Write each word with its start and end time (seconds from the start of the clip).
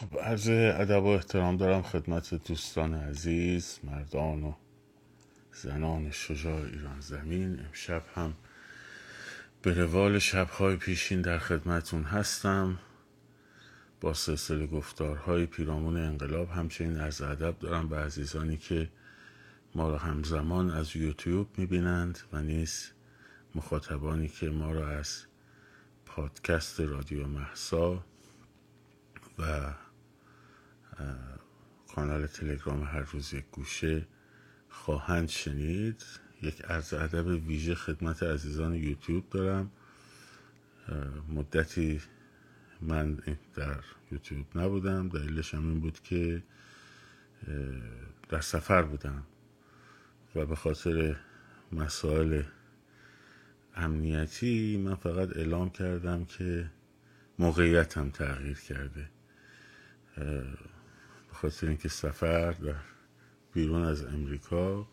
خب 0.00 0.18
عرض 0.18 0.48
ادب 0.48 1.02
و 1.02 1.06
احترام 1.06 1.56
دارم 1.56 1.82
خدمت 1.82 2.34
دوستان 2.34 2.94
عزیز 2.94 3.78
مردان 3.84 4.44
و 4.44 4.52
زنان 5.52 6.10
شجاع 6.10 6.62
ایران 6.64 7.00
زمین. 7.00 7.60
امشب 7.60 8.02
هم 8.14 8.34
به 9.62 9.74
روال 9.74 10.18
شبهای 10.18 10.76
پیشین 10.76 11.20
در 11.20 11.38
خدمتون 11.38 12.02
هستم. 12.02 12.78
با 14.00 14.14
سلسله 14.14 14.66
گفتارهای 14.66 15.46
پیرامون 15.46 15.96
انقلاب 15.96 16.50
همچنین 16.50 16.96
عرض 16.96 17.22
ادب 17.22 17.58
دارم 17.58 17.88
به 17.88 17.96
عزیزانی 17.96 18.56
که 18.56 18.88
ما 19.74 19.90
را 19.90 19.98
همزمان 19.98 20.70
از 20.70 20.96
یوتیوب 20.96 21.48
می‌بینند 21.56 22.18
و 22.32 22.42
نیز 22.42 22.90
مخاطبانی 23.54 24.28
که 24.28 24.50
ما 24.50 24.72
را 24.72 24.88
از 24.88 25.24
پادکست 26.06 26.80
رادیو 26.80 27.26
محسا 27.26 28.04
و 29.38 29.72
کانال 31.94 32.26
تلگرام 32.26 32.82
هر 32.82 33.00
روز 33.00 33.34
یک 33.34 33.44
گوشه 33.52 34.06
خواهند 34.68 35.28
شنید. 35.28 36.04
یک 36.42 36.64
عرض 36.64 36.94
ادب 36.94 37.26
ویژه 37.26 37.74
خدمت 37.74 38.22
عزیزان 38.22 38.74
یوتیوب 38.74 39.30
دارم. 39.30 39.70
مدتی 41.28 42.00
من 42.80 43.18
در 43.54 43.80
یوتیوب 44.12 44.58
نبودم. 44.58 45.08
دلیلش 45.08 45.54
هم 45.54 45.68
این 45.68 45.80
بود 45.80 46.00
که 46.02 46.42
در 48.28 48.40
سفر 48.40 48.82
بودم 48.82 49.22
و 50.34 50.46
به 50.46 50.56
خاطر 50.56 51.16
مسائل 51.72 52.42
امنیتی 53.76 54.76
من 54.76 54.94
فقط 54.94 55.36
اعلام 55.36 55.70
کردم 55.70 56.24
که 56.24 56.70
موقعیتم 57.38 58.10
تغییر 58.10 58.58
کرده. 58.58 59.10
خاطر 61.42 61.66
اینکه 61.68 61.88
سفر 61.88 62.52
در 62.52 62.74
بیرون 63.52 63.84
از 63.84 64.04
امریکا 64.04 64.86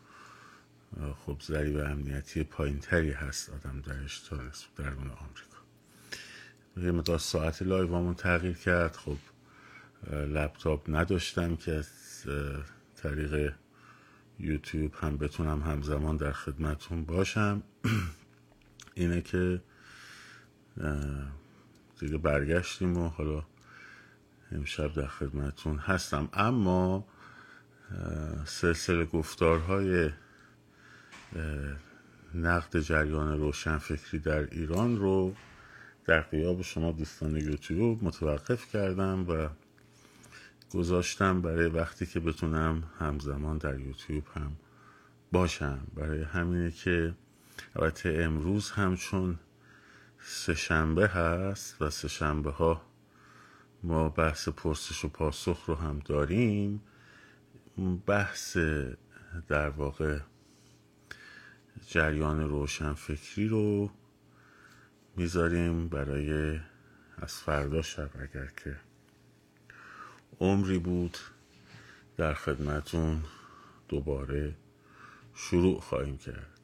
خب 1.26 1.38
ضریب 1.42 1.78
امنیتی 1.78 2.44
پایین 2.44 2.80
تری 2.80 3.12
هست 3.12 3.50
آدم 3.50 3.82
درش 3.82 4.20
تا 4.20 4.38
درون 4.78 5.12
آمریکا. 5.12 5.58
یه 6.78 6.92
مدار 6.92 7.18
ساعت 7.18 7.62
لایوامون 7.62 8.14
تغییر 8.14 8.54
کرد. 8.54 8.96
خب 8.96 9.18
لپتاپ 10.12 10.86
نداشتم 10.88 11.56
که 11.56 11.72
از 11.72 11.88
طریق 12.96 13.54
یوتیوب 14.40 14.94
هم 14.96 15.18
بتونم 15.18 15.62
همزمان 15.62 16.18
در 16.18 16.32
خدمتون 16.32 17.06
باشم. 17.06 17.64
اینه 18.96 19.22
که 19.22 19.62
دیگه 22.00 22.18
برگشتیم 22.18 22.98
و 22.98 23.10
حالا 23.10 23.44
امشب 24.52 24.94
در 24.94 25.08
خدمتون 25.08 25.78
هستم. 25.78 26.30
اما 26.34 27.06
سلسله 28.46 29.06
گفتارهای 29.06 30.10
نقد 32.36 32.80
جریان 32.80 33.40
روشنفکری 33.40 34.20
در 34.20 34.48
ایران 34.52 34.98
رو 34.98 35.36
در 36.06 36.22
قیاب 36.22 36.62
شما 36.62 36.92
دوستان 36.92 37.36
یوتیوب 37.36 38.04
متوقف 38.04 38.72
کردم 38.72 39.30
و 39.30 39.50
گذاشتم 40.74 41.42
برای 41.42 41.70
وقتی 41.70 42.06
که 42.06 42.20
بتونم 42.20 42.84
همزمان 43.00 43.58
در 43.58 43.80
یوتیوب 43.80 44.24
هم 44.36 44.56
باشم. 45.32 45.80
برای 45.96 46.24
همینه 46.24 46.72
که 46.72 47.14
البته 47.76 48.20
امروز 48.22 48.72
هم 48.72 48.96
چون 48.96 49.40
سهشنبه 50.22 51.08
هست 51.08 51.82
و 51.82 51.90
سهشنبه 51.90 52.52
ها 52.52 52.82
ما 53.84 54.10
بحث 54.10 54.50
پرسش 54.50 55.06
و 55.06 55.10
پاسخ 55.10 55.66
رو 55.66 55.76
هم 55.76 56.00
داریم. 56.00 56.82
بحث 58.06 58.58
در 59.48 59.70
واقع 59.70 60.20
جریان 61.88 62.50
روشنفکری 62.50 63.48
رو 63.48 63.92
می‌ذاریم 65.16 65.88
برای 65.90 66.60
از 67.18 67.34
فردا 67.34 67.82
شب. 67.82 68.10
اگر 68.20 68.52
که 68.64 68.76
عمری 70.40 70.80
بود 70.80 71.18
در 72.18 72.34
خدمتون 72.34 73.24
دوباره 73.88 74.56
شروع 75.34 75.80
خواهیم 75.80 76.18
کرد. 76.18 76.60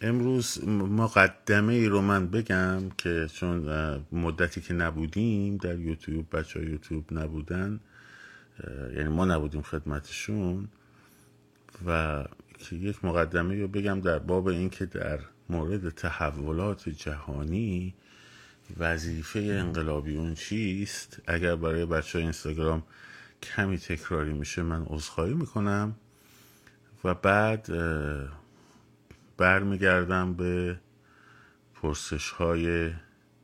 امروز 0.00 0.64
مقدمه 0.68 1.72
ای 1.72 1.86
رو 1.86 2.00
من 2.00 2.26
بگم 2.26 2.88
که 2.98 3.26
چون 3.32 3.66
مدتی 4.12 4.60
که 4.60 4.74
نبودیم 4.74 5.56
در 5.56 5.78
یوتیوب 5.78 6.36
بچه 6.36 6.60
های 6.60 6.68
یوتیوب 6.68 7.12
نبودن 7.12 7.80
یعنی 8.96 9.08
ما 9.08 9.24
نبودیم 9.24 9.62
خدمتشون 9.62 10.68
و 11.86 12.24
که 12.58 12.76
یک 12.76 13.04
مقدمه 13.04 13.60
رو 13.60 13.68
بگم 13.68 14.00
در 14.00 14.18
باب 14.18 14.46
اینکه 14.46 14.86
در 14.86 15.20
مورد 15.48 15.90
تحولات 15.90 16.88
جهانی 16.88 17.94
وظیفه 18.78 19.38
انقلابیون 19.38 20.34
چیست. 20.34 21.20
اگر 21.26 21.56
برای 21.56 21.86
بچه 21.86 22.18
های 22.18 22.22
اینستاگرام 22.22 22.82
کمی 23.42 23.78
تکراری 23.78 24.32
میشه 24.32 24.62
من 24.62 24.84
عذرخواهی 24.86 25.34
می‌کنم. 25.34 25.94
و 27.04 27.14
بعد 27.14 27.70
برمیگردم 29.40 30.34
به 30.34 30.80
پرسش 31.74 32.30
های 32.30 32.92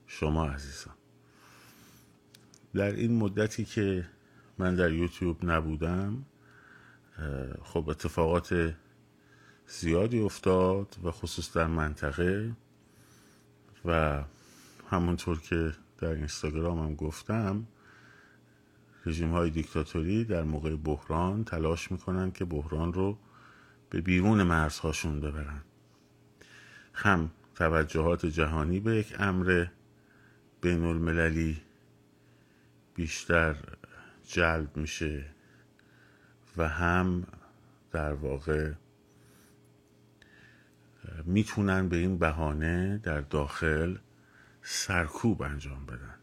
شما 0.06 0.46
عزیزان. 0.46 0.94
در 2.74 2.92
این 2.92 3.18
مدتی 3.18 3.64
که 3.64 4.06
من 4.58 4.74
در 4.74 4.92
یوتیوب 4.92 5.44
نبودم 5.44 6.24
خب 7.62 7.88
اتفاقات 7.88 8.74
زیادی 9.66 10.20
افتاد 10.20 10.96
و 11.04 11.10
خصوص 11.10 11.56
در 11.56 11.66
منطقه 11.66 12.52
و 13.84 14.22
همونطور 14.90 15.40
که 15.40 15.72
در 15.98 16.10
اینستاگرام 16.10 16.78
هم 16.78 16.94
گفتم 16.94 17.66
رژیم 19.06 19.30
های 19.30 19.50
دیکتاتوری 19.50 20.24
در 20.24 20.42
موقع 20.42 20.76
بحران 20.76 21.44
تلاش 21.44 21.92
می‌کنن 21.92 22.30
که 22.30 22.44
بحران 22.44 22.92
رو 22.92 23.18
به 23.90 24.00
بیرون 24.00 24.42
مرزهاشون 24.42 25.20
ببرن. 25.20 25.62
هم 26.96 27.30
توجهات 27.54 28.26
جهانی 28.26 28.80
به 28.80 28.96
یک 28.96 29.14
امر 29.18 29.66
بین 30.60 30.84
المللی 30.84 31.62
بیشتر 32.94 33.56
جلب 34.28 34.76
میشه 34.76 35.24
و 36.56 36.68
هم 36.68 37.26
در 37.92 38.12
واقع 38.12 38.72
می‌تونن 41.24 41.88
به 41.88 41.96
این 41.96 42.18
بهانه 42.18 42.98
در 43.02 43.20
داخل 43.20 43.96
سرکوب 44.62 45.42
انجام 45.42 45.86
بدن 45.86 46.14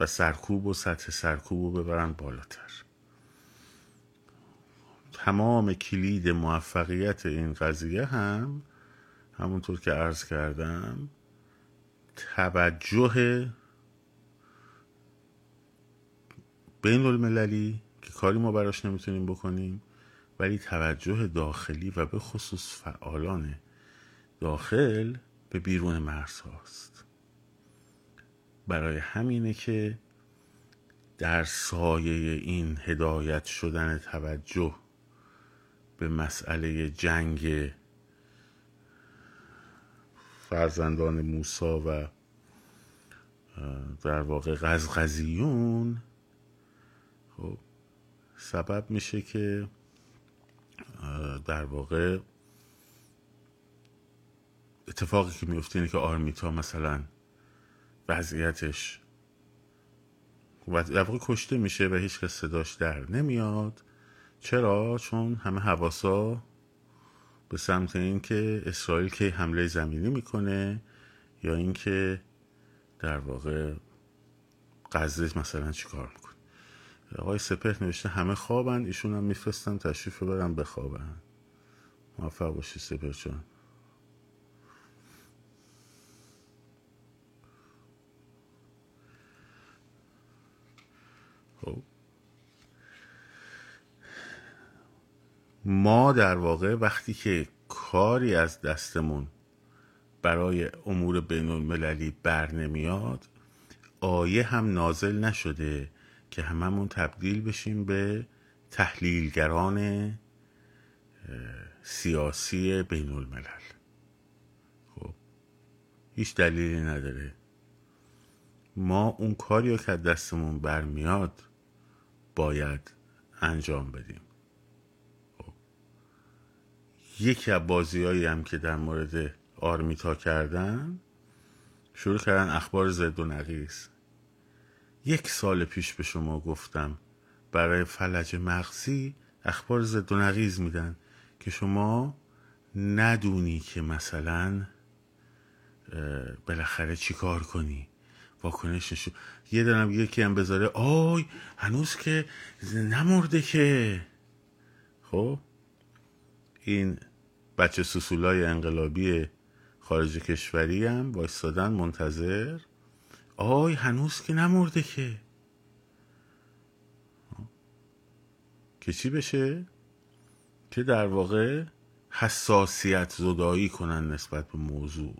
و 0.00 0.06
سرکوب 0.06 0.66
و 0.66 0.74
سطح 0.74 1.10
سرکوب 1.10 1.76
رو 1.76 1.82
ببرن 1.82 2.12
بالاتر. 2.12 2.84
تمام 5.12 5.74
کلید 5.74 6.28
موفقیت 6.28 7.26
این 7.26 7.52
قضیه 7.52 8.04
هم 8.04 8.62
همونطور 9.38 9.80
که 9.80 9.90
عرض 9.90 10.24
کردم 10.24 11.08
توجه 12.36 13.48
بین 16.82 17.06
المللی 17.06 17.82
که 18.02 18.12
کاری 18.12 18.38
ما 18.38 18.52
براش 18.52 18.84
نمی‌تونیم 18.84 19.26
بکنیم 19.26 19.82
ولی 20.38 20.58
توجه 20.58 21.26
داخلی 21.26 21.92
و 21.96 22.06
به 22.06 22.18
خصوص 22.18 22.82
فعالان 22.82 23.54
داخل 24.40 25.16
به 25.50 25.58
بیرون 25.58 25.98
مرز 25.98 26.40
هاست. 26.40 27.04
برای 28.68 28.96
همینه 28.96 29.54
که 29.54 29.98
در 31.18 31.44
سایه 31.44 32.32
این 32.42 32.78
هدایت 32.84 33.44
شدن 33.44 33.98
توجه 33.98 34.74
به 35.98 36.08
مسئله 36.08 36.90
جنگ 36.90 37.72
فرزندان 40.50 41.20
موسا 41.22 41.80
و 41.80 42.08
در 44.02 44.20
واقع 44.20 44.54
غزغزیون 44.54 46.02
خب 47.36 47.58
سبب 48.36 48.90
میشه 48.90 49.22
که 49.22 49.68
در 51.44 51.64
واقع 51.64 52.18
اتفاقی 54.88 55.32
که 55.32 55.46
میفته 55.46 55.78
اینه 55.78 55.90
که 55.90 55.98
آرمیتا 55.98 56.50
مثلا 56.50 57.04
وضعیتش 58.08 59.00
در 60.66 61.02
واقع 61.02 61.18
کشته 61.20 61.58
میشه 61.58 61.88
و 61.88 61.94
هیچ 61.94 62.20
کس 62.20 62.32
صداش 62.32 62.74
در 62.74 63.10
نمیاد 63.10 63.82
چرا؟ 64.40 64.98
چون 64.98 65.34
همه 65.34 65.60
حواسا 65.60 66.42
به 67.54 67.58
سمت 67.58 67.96
اینکه 67.96 68.62
اسرائیل 68.66 69.08
که 69.08 69.30
حمله 69.30 69.66
زمینی 69.66 70.08
می‌کنه 70.08 70.80
یا 71.42 71.54
اینکه 71.54 72.20
در 72.98 73.18
واقع 73.18 73.74
غزه 74.92 75.38
مثلا 75.38 75.72
چیکار 75.72 76.08
می‌کنه. 76.14 76.34
آقای 77.18 77.38
سپهر 77.38 77.84
نوشته 77.84 78.08
همه 78.08 78.34
خوابن 78.34 78.84
ایشون 78.84 79.14
هم 79.14 79.24
میفرستن 79.24 79.78
تشریف 79.78 80.18
رو 80.18 80.26
برن 80.26 80.54
بخوابن. 80.54 81.14
موفق 82.18 82.48
باشی 82.48 82.78
سپهر 82.78 83.12
جان. 83.12 83.44
خب. 91.60 91.82
ما 95.64 96.12
در 96.12 96.36
واقع 96.36 96.74
وقتی 96.74 97.14
که 97.14 97.48
کاری 97.68 98.34
از 98.34 98.60
دستمون 98.60 99.26
برای 100.22 100.70
امور 100.86 101.20
بین 101.20 101.50
المللی 101.50 102.16
بر 102.22 102.52
نمیاد 102.52 103.28
آیه 104.00 104.42
هم 104.42 104.72
نازل 104.72 105.24
نشده 105.24 105.90
که 106.30 106.42
هممون 106.42 106.88
تبدیل 106.88 107.42
بشیم 107.42 107.84
به 107.84 108.26
تحلیلگران 108.70 110.10
سیاسی 111.82 112.82
بین 112.82 113.12
الملل 113.12 113.44
خب 114.94 115.14
هیچ 116.16 116.34
دلیلی 116.34 116.80
نداره 116.80 117.34
ما 118.76 119.08
اون 119.18 119.34
کاری 119.34 119.78
که 119.78 119.96
دستمون 119.96 120.58
برمیاد 120.58 121.42
باید 122.36 122.92
انجام 123.40 123.90
بدیم. 123.90 124.20
یکی 127.20 127.50
از 127.50 127.66
بازیهایی 127.66 128.26
هم 128.26 128.44
که 128.44 128.58
در 128.58 128.76
مورد 128.76 129.34
آرمیتا 129.56 130.14
کردن 130.14 131.00
شروع 131.94 132.18
کردن 132.18 132.48
اخبار 132.48 132.88
زد 132.88 133.20
و 133.20 133.24
نقیز 133.24 133.88
یک 135.04 135.28
سال 135.28 135.64
پیش 135.64 135.92
به 135.92 136.02
شما 136.02 136.40
گفتم 136.40 136.98
برای 137.52 137.84
فلج 137.84 138.36
مغزی 138.36 139.14
اخبار 139.44 139.82
زد 139.82 140.12
و 140.12 140.16
نقیز 140.16 140.60
میدن 140.60 140.96
که 141.40 141.50
شما 141.50 142.16
ندونی 142.76 143.60
که 143.60 143.82
مثلا 143.82 144.66
بالاخره 146.46 146.96
چی 146.96 147.14
کار 147.14 147.42
کنی. 147.42 147.88
واکنش 148.42 148.92
نشو 148.92 149.10
یه 149.52 149.64
دارم 149.64 149.90
یکی 149.90 150.22
هم 150.22 150.34
بذاره 150.34 150.66
آی 150.66 151.26
هنوز 151.56 151.96
که 151.96 152.24
نمرده 152.74 153.42
که. 153.42 154.00
خب؟ 155.02 155.38
این 156.64 156.98
بچه 157.58 157.82
سسولای 157.82 158.44
انقلابی 158.44 159.26
خارج 159.80 160.18
کشوری 160.18 160.86
هم 160.86 161.12
وایستادن 161.12 161.72
منتظر؟ 161.72 162.60
آی 163.36 163.74
هنوز 163.74 164.22
که 164.22 164.32
نمرده 164.32 164.82
که. 164.82 165.20
که 168.80 168.92
چی 168.92 169.10
بشه؟ 169.10 169.66
که 170.70 170.82
در 170.82 171.06
واقع 171.06 171.64
حساسیت 172.10 173.10
زدایی 173.10 173.68
کنن 173.68 174.12
نسبت 174.12 174.48
به 174.48 174.58
موضوع. 174.58 175.14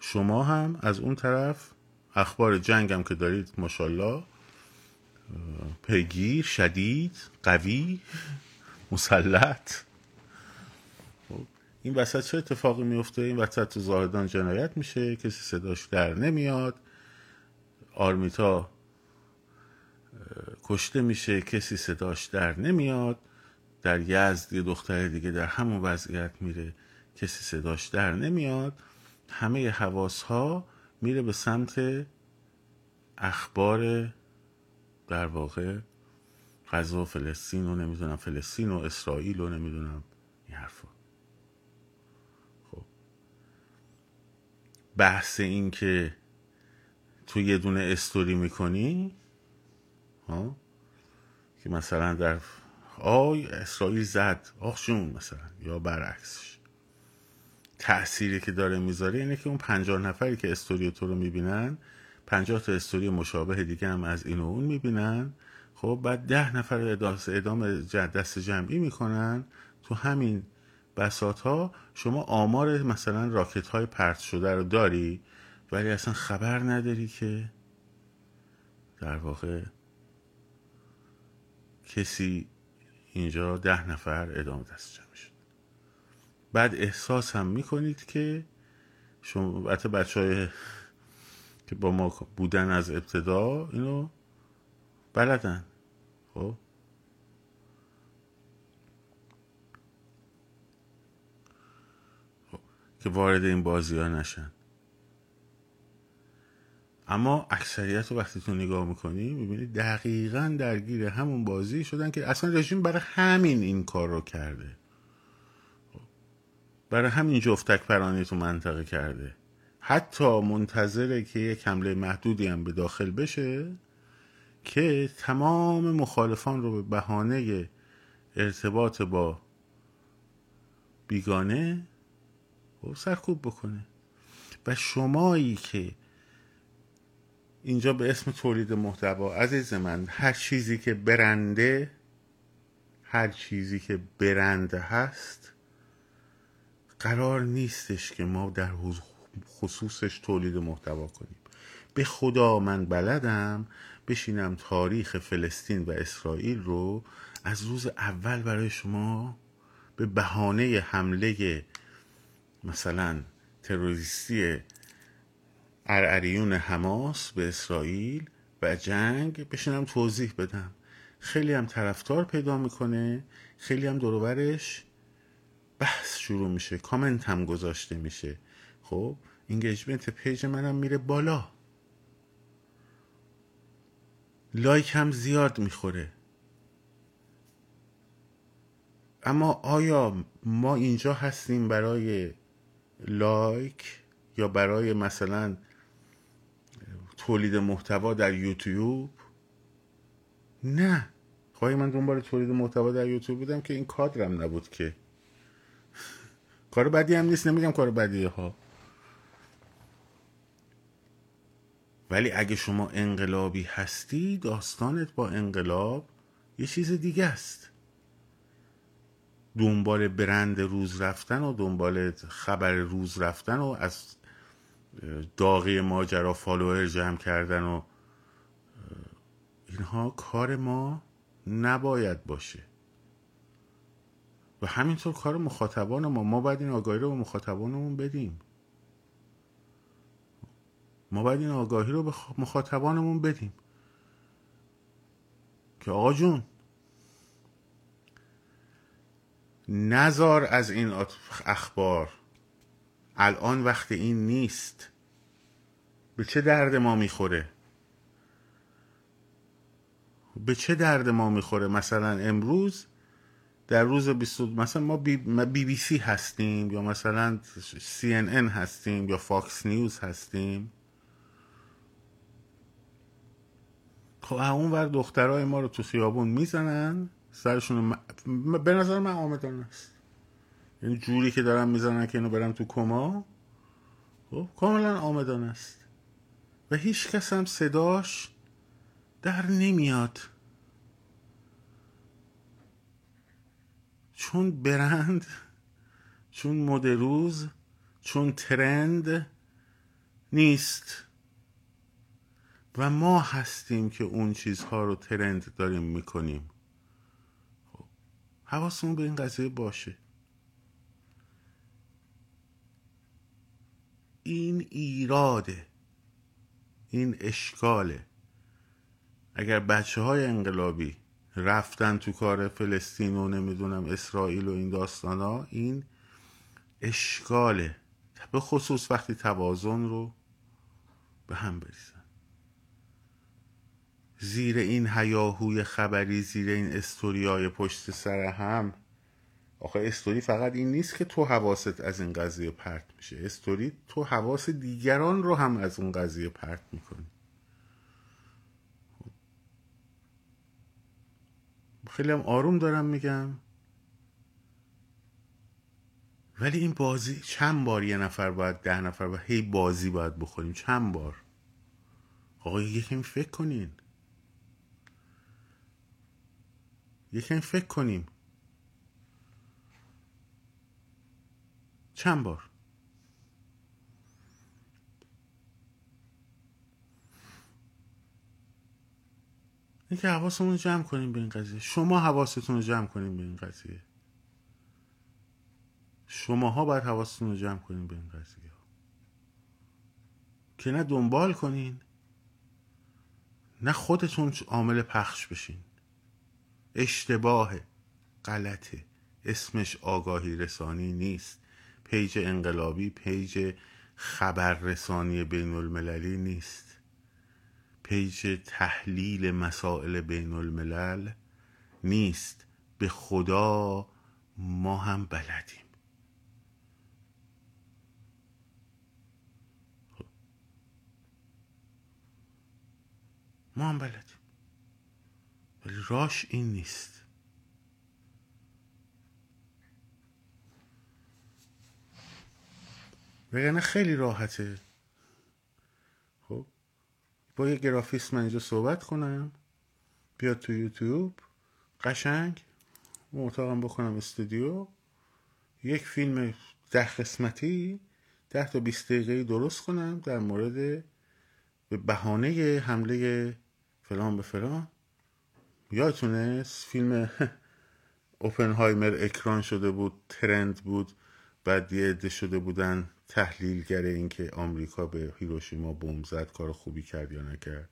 شما 0.00 0.42
هم 0.42 0.78
از 0.80 1.00
اون 1.00 1.14
طرف 1.14 1.70
اخبار 2.14 2.58
جنگ 2.58 2.92
هم 2.92 3.02
که 3.02 3.14
دارید 3.14 3.52
ماشاءالله 3.58 4.24
پیگیر 5.82 6.44
شدید 6.44 7.16
قوی 7.42 8.00
مسلط. 8.92 9.72
خب، 11.28 11.46
این 11.82 11.94
وسط 11.94 12.24
چه 12.24 12.38
اتفاقی 12.38 12.82
میفته؟ 12.82 13.22
این 13.22 13.36
وسط 13.36 13.68
تو 13.68 13.80
زاهدان 13.80 14.26
جنایت 14.26 14.76
میشه 14.76 15.16
کسی 15.16 15.30
صداش 15.30 15.86
در 15.86 16.14
نمیاد. 16.14 16.74
آرمیتا 17.94 18.70
کشته 20.62 21.02
میشه 21.02 21.40
کسی 21.40 21.76
صداش 21.76 22.24
در 22.24 22.60
نمیاد. 22.60 23.18
در 23.82 24.00
یزد 24.00 24.52
یه 24.52 24.62
دختر 24.62 25.08
دیگه 25.08 25.30
در 25.30 25.46
همون 25.46 25.82
وضعیت 25.82 26.30
میره 26.40 26.74
کسی 27.16 27.44
صداش 27.44 27.86
در 27.86 28.12
نمیاد. 28.12 28.72
همه 29.28 29.70
حواس 29.70 30.22
ها 30.22 30.64
میره 31.00 31.22
به 31.22 31.32
سمت 31.32 32.06
اخبار 33.18 34.12
در 35.08 35.26
واقع 35.26 35.78
غزه 36.70 36.96
و 36.96 37.04
فلسطین 37.04 37.66
و 37.66 37.74
نمی‌دونم 37.74 38.16
فلسطین 38.16 38.70
و 38.70 38.78
اسرائیل 38.78 39.40
و 39.40 39.48
نمی‌دونم 39.48 40.04
این 40.48 40.56
حرفا. 40.56 40.88
خب. 42.70 42.84
بحث 44.96 45.40
این 45.40 45.70
که 45.70 46.16
تو 47.26 47.40
یه 47.40 47.58
دونه 47.58 47.80
استوری 47.80 48.34
می‌کنی 48.34 49.14
ها؟ 50.28 50.56
که 51.62 51.70
مثلا 51.70 52.14
در 52.14 52.40
آی 52.98 53.46
اسرائیل 53.46 54.02
زد 54.02 54.48
آخ 54.60 54.82
جون 54.82 55.10
مثلا 55.10 55.50
یا 55.60 55.78
برعکسش. 55.78 56.58
تأثیری 57.78 58.40
که 58.40 58.52
داره 58.52 58.78
می‌ذاره 58.78 59.18
اینه 59.18 59.36
که 59.36 59.48
اون 59.48 59.58
پنجاه 59.58 60.00
نفری 60.00 60.36
که 60.36 60.52
استوری 60.52 60.90
تو 60.90 61.06
رو 61.06 61.14
می‌بینن 61.14 61.78
پنجاه 62.26 62.60
تا 62.60 62.72
استوری 62.72 63.10
مشابه 63.10 63.64
دیگه 63.64 63.88
هم 63.88 64.04
از 64.04 64.26
این 64.26 64.40
و 64.40 64.44
اون 64.44 64.64
می‌بینن. 64.64 65.32
خب 65.74 66.00
بعد 66.02 66.18
ده 66.18 66.56
نفر 66.56 66.80
ادام 67.28 67.80
دست 67.94 68.38
جمعی 68.38 68.78
می‌کنن. 68.78 69.44
تو 69.82 69.94
همین 69.94 70.42
بسات 70.96 71.40
ها 71.40 71.72
شما 71.94 72.22
آمار 72.22 72.82
مثلا 72.82 73.28
راکت 73.28 73.66
های 73.66 73.86
پرت 73.86 74.18
شده 74.18 74.54
رو 74.54 74.62
داری 74.62 75.20
ولی 75.72 75.90
اصلا 75.90 76.14
خبر 76.14 76.58
نداری 76.58 77.08
که 77.08 77.50
در 79.00 79.16
واقع 79.16 79.62
کسی 81.84 82.48
اینجا 83.12 83.56
ده 83.56 83.90
نفر 83.90 84.38
ادامه 84.38 84.64
دست 84.74 84.94
جمع 84.94 85.14
شد. 85.14 85.30
بعد 86.52 86.74
احساس 86.74 87.36
هم 87.36 87.46
می‌کنید 87.46 88.04
که 88.04 88.44
شما 89.22 89.60
بچه 89.88 90.20
های 90.20 90.48
که 91.66 91.74
با 91.74 91.90
ما 91.90 92.08
بودن 92.36 92.70
از 92.70 92.90
ابتدا 92.90 93.68
اینو 93.72 94.08
بلدن. 95.12 95.64
خب؟ 96.34 96.54
که 103.00 103.10
وارد 103.10 103.44
این 103.44 103.62
بازی 103.62 103.98
ها 103.98 104.08
نشن. 104.08 104.50
اما 107.08 107.46
اکثریت 107.50 108.10
رو 108.10 108.18
وقتی 108.18 108.40
تو 108.40 108.54
نگاه 108.54 108.84
می‌کنی 108.84 109.34
می‌بینی 109.34 109.66
دقیقا 109.66 110.56
درگیر 110.58 111.06
همون 111.06 111.44
بازی 111.44 111.84
شدن 111.84 112.10
که 112.10 112.30
اصلا 112.30 112.50
رژیم 112.50 112.82
برای 112.82 113.02
همین 113.04 113.62
این 113.62 113.84
کار 113.84 114.08
رو 114.08 114.20
کرده. 114.20 114.76
برای 116.90 117.10
همین 117.10 117.40
جفتک 117.40 117.82
پرانی 117.82 118.24
تو 118.24 118.36
منطقه 118.36 118.84
کرده. 118.84 119.34
حتی 119.86 120.40
منتظره 120.40 121.22
که 121.22 121.38
یک 121.38 121.68
حمله 121.68 121.94
محدودی 121.94 122.46
هم 122.46 122.64
به 122.64 122.72
داخل 122.72 123.10
بشه 123.10 123.72
که 124.64 125.10
تمام 125.18 125.90
مخالفان 125.90 126.62
رو 126.62 126.82
به 126.82 126.82
بهانه 126.82 127.68
ارتباط 128.36 129.02
با 129.02 129.40
بیگانه 131.08 131.86
سرکوب 132.96 133.42
بکنه. 133.42 133.86
و 134.66 134.74
شمایی 134.74 135.54
که 135.54 135.90
اینجا 137.62 137.92
به 137.92 138.10
اسم 138.10 138.30
تولید 138.30 138.72
محتوا 138.72 139.34
عزیز 139.34 139.74
من 139.74 140.06
هر 140.08 140.32
چیزی 140.32 140.78
که 140.78 140.94
برنده 140.94 141.90
هر 143.02 143.28
چیزی 143.28 143.80
که 143.80 144.00
برنده 144.18 144.78
هست 144.78 145.52
قرار 147.00 147.40
نیستش 147.40 148.12
که 148.12 148.24
ما 148.24 148.50
در 148.50 148.70
خصوصش 149.48 150.18
تولید 150.18 150.56
محتوا 150.56 151.06
کنیم. 151.06 151.36
به 151.94 152.04
خدا 152.04 152.58
من 152.58 152.84
بلدم 152.84 153.66
بشینم 154.08 154.54
تاریخ 154.54 155.18
فلسطین 155.18 155.82
و 155.82 155.90
اسرائیل 155.90 156.62
رو 156.62 157.04
از 157.44 157.62
روز 157.62 157.86
اول 157.86 158.42
برای 158.42 158.70
شما 158.70 159.38
به 159.96 160.06
بهانه 160.06 160.86
حمله 160.90 161.64
مثلا 162.64 163.22
تروریستی 163.62 164.58
ارعریون 165.86 166.52
حماس 166.52 167.32
به 167.32 167.48
اسرائیل 167.48 168.30
و 168.62 168.76
جنگ 168.76 169.48
بشینم 169.48 169.84
توضیح 169.84 170.32
بدم. 170.38 170.70
خیلی 171.18 171.52
هم 171.52 171.66
طرفدار 171.66 172.24
پیدا 172.24 172.58
می‌کنه 172.58 173.24
خیلی 173.58 173.86
هم 173.86 173.98
دروبرش 173.98 174.84
بحث 175.78 176.18
شروع 176.18 176.48
میشه 176.48 176.78
کامنت 176.78 177.28
هم 177.28 177.44
گذاشته 177.44 177.96
میشه. 177.96 178.36
خب 178.84 179.16
engagement 179.46 180.10
page 180.10 180.46
منم 180.46 180.74
میره 180.74 180.98
بالا. 180.98 181.48
لایک 184.54 184.90
هم 184.94 185.10
زیاد 185.10 185.58
می‌خوره. 185.58 186.12
اما 189.22 189.52
آیا 189.52 190.24
ما 190.44 190.74
اینجا 190.74 191.12
هستیم 191.12 191.68
برای 191.68 192.32
لایک 193.00 194.02
یا 194.36 194.48
برای 194.48 194.92
مثلا 194.92 195.56
تولید 197.16 197.56
محتوا 197.56 198.14
در 198.14 198.34
یوتیوب؟ 198.34 199.10
نه. 200.64 201.08
خواهی 201.52 201.74
من 201.74 201.90
دنبال 201.90 202.20
تولید 202.20 202.48
محتوا 202.48 202.92
در 202.92 203.06
یوتیوب 203.06 203.38
بودم 203.38 203.60
که 203.60 203.74
این 203.74 203.84
کارم 203.84 204.42
نبود 204.42 204.68
که. 204.68 204.96
کار 206.74 206.88
بدی 206.88 207.14
هم 207.14 207.26
نیست 207.26 207.46
نمیگم 207.46 207.72
کار 207.72 207.90
بدیه 207.90 208.28
ها. 208.28 208.54
ولی 212.14 212.32
اگه 212.32 212.56
شما 212.56 212.88
انقلابی 212.88 213.62
هستی 213.62 214.38
داستانت 214.38 215.14
با 215.14 215.28
انقلاب 215.28 216.08
یه 216.58 216.66
چیز 216.66 216.92
دیگه 216.92 217.24
است. 217.24 217.70
دنبال 219.58 220.08
برند 220.08 220.60
روز 220.60 221.00
رفتن 221.00 221.42
و 221.42 221.52
دنبال 221.52 222.10
خبر 222.28 222.72
روز 222.72 223.22
رفتن 223.22 223.58
و 223.58 223.76
از 223.80 224.16
داغی 225.36 225.80
ماجرا 225.80 226.32
فالوور 226.32 226.86
جمع 226.86 227.16
کردن 227.16 227.62
و 227.62 227.82
اینها 229.68 230.10
کار 230.10 230.56
ما 230.56 231.02
نباید 231.46 232.24
باشه. 232.24 232.62
و 234.62 234.66
همینطور 234.66 235.12
کار 235.12 235.36
مخاطبان 235.36 236.06
ما. 236.06 236.22
ما 236.22 236.40
باید 236.40 236.60
این 236.60 236.70
آگاهی 236.70 236.98
رو 236.98 237.10
به 237.10 237.16
مخاطبانمون 237.16 237.96
بدیم. 237.96 238.40
ما 241.14 241.22
باید 241.22 241.40
این 241.40 241.50
آگاهی 241.50 241.92
رو 241.92 242.02
به 242.02 242.12
مخاطبانمون 242.38 243.20
بدیم. 243.20 243.52
که 245.80 245.90
آقا 245.90 246.12
جون 246.12 246.42
نزار 249.68 250.44
از 250.44 250.70
این 250.70 250.92
اخبار. 251.46 252.08
الان 253.16 253.64
وقت 253.64 253.92
این 253.92 254.26
نیست 254.26 254.90
به 256.16 256.24
چه 256.24 256.40
درد 256.40 256.76
ما 256.76 256.96
می‌خوره؟ 256.96 257.48
به 260.36 260.54
چه 260.54 260.74
درد 260.74 261.08
ما 261.08 261.30
می‌خوره؟ 261.30 261.68
مثلا 261.68 262.18
امروز 262.18 262.86
در 263.68 263.82
روز 263.82 264.08
20 264.08 264.40
مثلا 264.40 264.82
ما 264.82 264.96
بی, 264.96 265.16
بی, 265.16 265.64
بی 265.64 265.76
سی 265.76 265.96
هستیم 265.96 266.70
یا 266.70 266.82
مثلا 266.82 267.38
سی 267.80 268.14
ان 268.14 268.28
ان 268.28 268.48
هستیم 268.48 269.08
یا 269.08 269.18
فاکس 269.18 269.66
نیوز 269.66 269.98
هستیم. 269.98 270.72
خب 274.24 274.34
اون 274.34 274.70
ور 274.70 274.86
دخترای 274.86 275.44
ما 275.44 275.60
رو 275.60 275.68
تو 275.68 275.82
خیابون 275.82 276.28
می‌زنن 276.28 277.10
سرشون 277.32 277.96
م... 278.26 278.58
به 278.58 278.74
نظر 278.74 278.98
من 278.98 279.12
عمدا 279.12 279.60
است 279.60 279.90
یعنی 280.82 280.98
جوری 280.98 281.30
که 281.30 281.42
دارن 281.42 281.68
می‌زنن 281.68 282.06
که 282.06 282.18
این 282.18 282.30
بره 282.30 282.52
تو 282.52 282.64
کما 282.64 283.24
خب 284.30 284.48
کاملا 284.56 284.98
عمدا 284.98 285.44
است 285.44 285.84
و 286.70 286.76
هیچ 286.76 287.10
کس 287.10 287.32
هم 287.32 287.44
صداش 287.44 288.30
در 289.22 289.46
نمیاد. 289.46 290.20
چون 294.14 294.62
برند 294.62 295.26
چون 296.30 296.56
مد 296.56 296.86
روز 296.86 297.48
چون 298.02 298.32
ترند 298.32 299.26
نیست. 300.32 301.03
و 302.78 302.90
ما 302.90 303.20
هستیم 303.20 303.90
که 303.90 304.04
اون 304.04 304.32
چیزها 304.32 304.84
رو 304.84 304.94
ترند 304.94 305.54
داریم 305.56 305.82
می‌کنیم. 305.82 306.50
حواسمون 308.44 308.94
به 308.94 309.02
این 309.02 309.16
قضیه 309.16 309.48
باشه. 309.48 309.98
این 314.22 314.66
ایراده. 314.70 315.66
این 316.90 317.16
اشکاله. 317.20 318.06
اگر 319.34 319.60
بچه 319.60 320.00
های 320.00 320.26
انقلابی 320.26 320.96
رفتن 321.36 321.98
تو 321.98 322.12
کار 322.12 322.48
فلسطین 322.48 323.16
و 323.16 323.28
نمی‌دونم 323.28 323.84
اسرائیل 323.84 324.48
و 324.48 324.52
این 324.52 324.70
داستان 324.70 325.20
ها 325.20 325.46
این 325.50 325.84
اشکاله. 326.80 327.76
به 328.32 328.40
خصوص 328.40 328.90
وقتی 328.90 329.14
توازن 329.14 329.88
رو 329.88 330.12
به 331.26 331.34
هم 331.34 331.60
بریزن 331.60 331.93
زیر 334.24 334.58
این 334.58 334.86
هیاهوی 334.86 335.64
خبری 335.64 336.22
زیر 336.22 336.50
این 336.50 336.72
استوریای 336.72 337.48
پشت 337.48 337.90
سر 337.90 338.18
هم. 338.18 338.72
آخه 339.60 339.78
استوری 339.78 340.20
فقط 340.20 340.54
این 340.54 340.70
نیست 340.72 340.96
که 340.96 341.04
تو 341.04 341.24
حواست 341.24 341.80
از 341.80 342.00
این 342.00 342.12
قضیه 342.12 342.50
پرت 342.50 342.84
میشه. 342.96 343.16
استوری 343.24 343.72
تو 343.88 344.04
حواس 344.04 344.50
دیگران 344.50 345.22
رو 345.22 345.34
هم 345.34 345.56
از 345.56 345.80
اون 345.80 345.92
قضیه 345.92 346.28
پرت 346.28 346.62
می‌کنی 346.72 347.06
خیلی 351.90 352.12
هم 352.12 352.20
آروم 352.20 352.58
دارم 352.58 352.84
میگم. 352.84 353.30
ولی 356.40 356.58
این 356.58 356.72
بازی 356.72 357.20
چند 357.20 357.64
بار 357.64 357.84
یه 357.84 357.96
نفر 357.96 358.30
باید 358.30 358.56
ده 358.56 358.80
نفر 358.80 359.04
و 359.04 359.16
هی 359.16 359.42
بازی 359.42 359.90
باید 359.90 360.18
بخوریم. 360.18 360.52
چند 360.52 360.92
بار؟ 360.92 361.16
آقا 362.40 362.62
یکم 362.62 363.02
فکر 363.02 363.30
کنین. 363.30 363.70
یکم 367.14 367.40
فکر 367.40 367.66
کنیم. 367.66 368.06
چند 371.94 372.24
بار؟ 372.24 372.50
اینکه 379.90 380.08
حواسمون 380.08 380.50
رو 380.50 380.56
جمع 380.56 380.82
کنیم 380.82 381.12
به 381.12 381.20
این 381.20 381.28
قضیه. 381.28 381.60
شما 381.60 382.00
حواستون 382.00 382.56
رو 382.56 382.62
جمع 382.62 382.86
کنیم 382.86 383.16
به 383.16 383.22
این 383.22 383.36
قضیه. 383.36 383.80
شماها 386.06 386.64
باید 386.64 386.84
حواستون 386.84 387.30
رو 387.30 387.36
جمع 387.36 387.58
کنیم 387.58 387.86
به 387.86 387.94
این 387.94 388.08
قضیه. 388.08 388.52
که 390.58 390.70
نه 390.70 390.82
دنبال 390.82 391.32
کنین 391.32 391.80
نه 393.62 393.72
خودتون 393.72 394.32
عامل 394.48 394.82
پخش 394.82 395.26
بشین. 395.26 395.58
اشتباه 396.74 397.54
غلطه 398.24 398.84
اسمش 399.24 399.76
آگاهی 399.76 400.36
رسانی 400.36 400.92
نیست. 400.92 401.40
page 401.84 402.18
انقلابی 402.18 402.90
page 402.90 403.54
خبررسانی 403.96 405.24
بین 405.24 405.54
المللی 405.54 406.16
نیست. 406.16 406.76
page 407.82 408.40
تحلیل 408.46 409.30
مسائل 409.30 410.00
بین 410.00 410.32
الملل 410.32 411.10
نیست. 411.84 412.46
به 412.78 412.88
خدا 412.88 413.88
ما 414.36 414.76
هم 414.76 415.04
بلدیم. 415.04 415.64
ما 423.56 423.68
هم 423.68 423.78
بلدیم. 423.78 424.13
ولی 425.66 425.76
راش 425.88 426.26
این 426.28 426.52
نیست. 426.52 427.02
وگرنه 433.32 433.60
خیلی 433.60 433.96
راحته. 433.96 434.58
خب 436.22 436.46
با 437.36 437.48
یه 437.48 437.56
گرافیست 437.56 438.14
من 438.14 438.20
اینجا 438.20 438.38
صحبت 438.38 438.84
کنم. 438.84 439.32
بیاد 440.18 440.38
تو 440.38 440.52
یوتیوب. 440.52 441.20
قشنگ. 441.80 442.44
اتاقم 443.14 443.60
بکنم 443.60 443.96
استودیو. 443.96 444.66
یک 445.64 445.86
فیلم 445.86 446.34
ده 446.70 446.94
قسمتی. 446.94 447.80
ده 448.30 448.48
تا 448.48 448.60
بیست 448.60 448.92
دقیقه 448.92 449.24
درست 449.24 449.62
کنم 449.62 450.00
در 450.00 450.18
مورد 450.18 450.84
به 451.68 451.76
بهانه 451.76 452.62
حمله 452.66 453.36
فلان 453.82 454.16
به 454.16 454.22
فلان. 454.22 454.68
یادتونه 455.74 456.42
فیلم 456.42 457.10
اوپنهایمر 458.18 458.96
اکران 459.00 459.42
شده 459.42 459.70
بود 459.70 459.92
ترند 460.08 460.60
بود 460.64 460.92
بعد 461.44 461.72
یه 461.72 461.90
عده 461.90 462.08
شده 462.08 462.38
بودن 462.38 462.90
تحلیلگر 463.08 463.82
این 463.82 464.08
که 464.08 464.30
آمریکا 464.32 464.86
به 464.86 465.12
هیروشیما 465.18 465.72
بمب 465.72 466.04
زد 466.04 466.32
کار 466.32 466.52
خوبی 466.52 466.82
کرد 466.82 467.12
یا 467.12 467.22
نکرد 467.22 467.68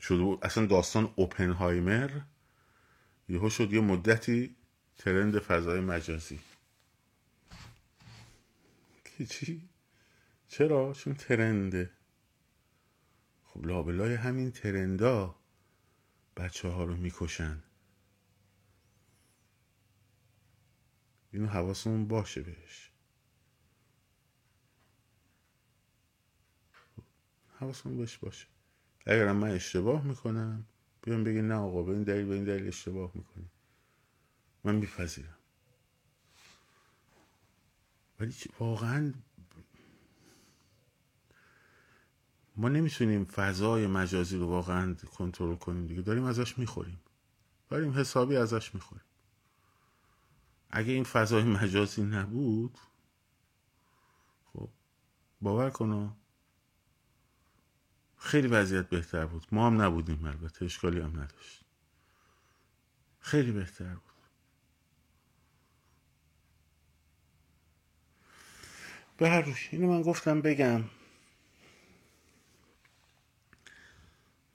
شده 0.00 0.22
بود 0.22 0.38
اصلا 0.42 0.66
داستان 0.66 1.12
اوپنهایمر 1.16 2.10
یهو 3.28 3.50
شد 3.50 3.72
یه 3.72 3.80
مدتی 3.80 4.56
ترند 4.98 5.38
فضای 5.38 5.80
مجازی 5.80 6.40
چی؟ 9.30 9.68
چرا؟ 10.48 10.92
چون 10.92 11.14
ترنده 11.14 11.90
خب 13.44 13.66
لابلای 13.66 14.14
همین 14.14 14.50
ترندا 14.50 15.34
بچه 16.36 16.68
ها 16.68 16.84
رو 16.84 16.96
می‌کشن. 16.96 17.62
اینو 21.32 21.46
حواسمون 21.46 22.08
باشه 22.08 22.42
بهش. 22.42 22.90
حواستون 27.58 27.96
بهش 27.96 28.18
باشه. 28.18 28.46
اگرم 29.06 29.36
من 29.36 29.50
اشتباه 29.50 30.04
می‌کنم 30.04 30.66
بیان 31.02 31.24
بگین 31.24 31.48
نه 31.48 31.54
آقا 31.54 31.82
به 31.82 31.92
این 31.92 32.02
دلیل 32.02 32.26
به 32.26 32.34
این 32.34 32.44
دلیل 32.44 32.68
اشتباه 32.68 33.10
می‌کنی. 33.14 33.50
من 34.64 34.74
میپذیرم. 34.74 35.38
ولی 38.20 38.34
واقعا 38.58 39.14
ما 42.56 42.68
نمی‌تونیم 42.68 43.24
فضای 43.24 43.86
مجازی 43.86 44.36
رو 44.38 44.46
واقعا 44.46 44.94
کنترل 44.94 45.56
کنیم 45.56 45.86
دیگه. 45.86 46.02
داریم 46.02 46.24
ازش 46.24 46.58
می‌خوریم. 46.58 47.00
داریم 47.68 47.92
حسابی 47.92 48.36
ازش 48.36 48.74
می‌خوریم. 48.74 49.04
اگه 50.70 50.92
این 50.92 51.04
فضای 51.04 51.42
مجازی 51.44 52.02
نبود 52.02 52.78
خب 54.52 54.68
باور 55.40 55.70
کنه 55.70 56.10
خیلی 58.18 58.48
وضعیت 58.48 58.88
بهتر 58.88 59.26
بود. 59.26 59.46
ما 59.52 59.66
هم 59.66 59.82
نبودیم 59.82 60.24
البته 60.24 60.64
اشکالی 60.64 61.00
هم 61.00 61.20
نداشت. 61.20 61.64
خیلی 63.20 63.52
بهتر 63.52 63.94
بود. 63.94 64.02
به 69.16 69.30
هر 69.30 69.40
روش 69.40 69.68
اینو 69.72 69.88
من 69.88 70.02
گفتم 70.02 70.40
بگم. 70.40 70.84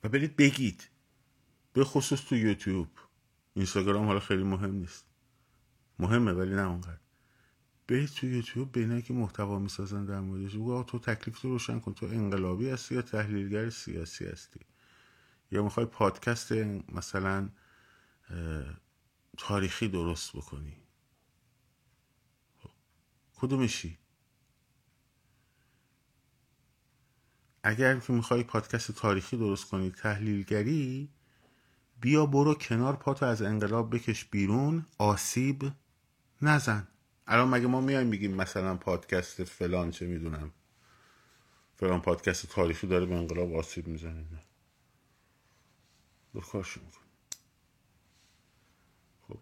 و 0.04 0.10
برید 0.10 0.36
بگید. 0.36 0.90
به 1.74 1.84
خصوص 1.84 2.22
تو 2.22 2.36
یوتیوب. 2.36 2.88
اینستاگرام 3.54 4.06
حالا 4.06 4.20
خیلی 4.20 4.44
مهم 4.44 4.76
نیست. 4.76 5.06
مهمه 6.00 6.32
ولی 6.32 6.56
نه 6.56 6.62
اونقدر. 6.62 7.00
برید 7.88 8.10
تو 8.10 8.28
یوتیوب 8.28 8.72
به 8.72 9.02
که 9.02 9.14
محتوا 9.14 9.60
می‌سازن 9.60 10.06
در 10.06 10.20
موردش. 10.20 10.56
بگو 10.56 10.84
تو 10.84 11.00
تکلیف 11.00 11.42
رو 11.42 11.50
روشن 11.50 11.80
کن. 11.80 11.94
تو 11.94 12.06
انقلابی 12.06 12.70
هستی 12.70 12.96
یا 12.96 13.02
تحلیلگر 13.02 13.70
سیاسی 13.70 14.26
هستی؟ 14.26 14.60
یا 15.52 15.64
می‌خوای 15.64 15.86
پادکست 15.86 16.52
مثلا 16.92 17.50
تاریخی 19.38 19.88
درست 19.88 20.36
بکنی؟ 20.36 20.78
خب، 22.60 22.70
کدومشی؟ 23.36 23.98
اگر 27.64 28.00
که 28.00 28.14
می‌خوای 28.14 28.44
پادکست 28.44 28.92
تاریخی 28.92 29.38
درست 29.38 29.66
کنی 29.66 29.92
تحلیلگری 29.92 31.10
بیا 32.02 32.26
برو 32.26 32.54
کنار 32.54 32.96
پاتو 32.96 33.26
از 33.26 33.42
انقلاب 33.42 33.96
بکش 33.96 34.26
بیرون 34.26 34.86
آسیب 34.98 35.72
نزن. 36.42 36.88
الان 37.28 37.50
مگه 37.50 37.68
ما 37.68 37.82
میایم 37.82 38.08
میگیم 38.08 38.36
مثلا 38.36 38.76
پادکست 38.76 39.44
فلان 39.44 39.92
چه 39.92 40.08
می‌دونم؟ 40.08 40.52
فلان 41.76 42.02
پادکست 42.02 42.50
تاریخی 42.50 42.88
داره 42.88 43.06
به 43.06 43.16
انقلاب 43.16 43.56
آسیب 43.56 43.88
می‌زنه. 43.88 44.14
نه 44.14 44.44
میکن 46.34 46.64
خب 49.28 49.40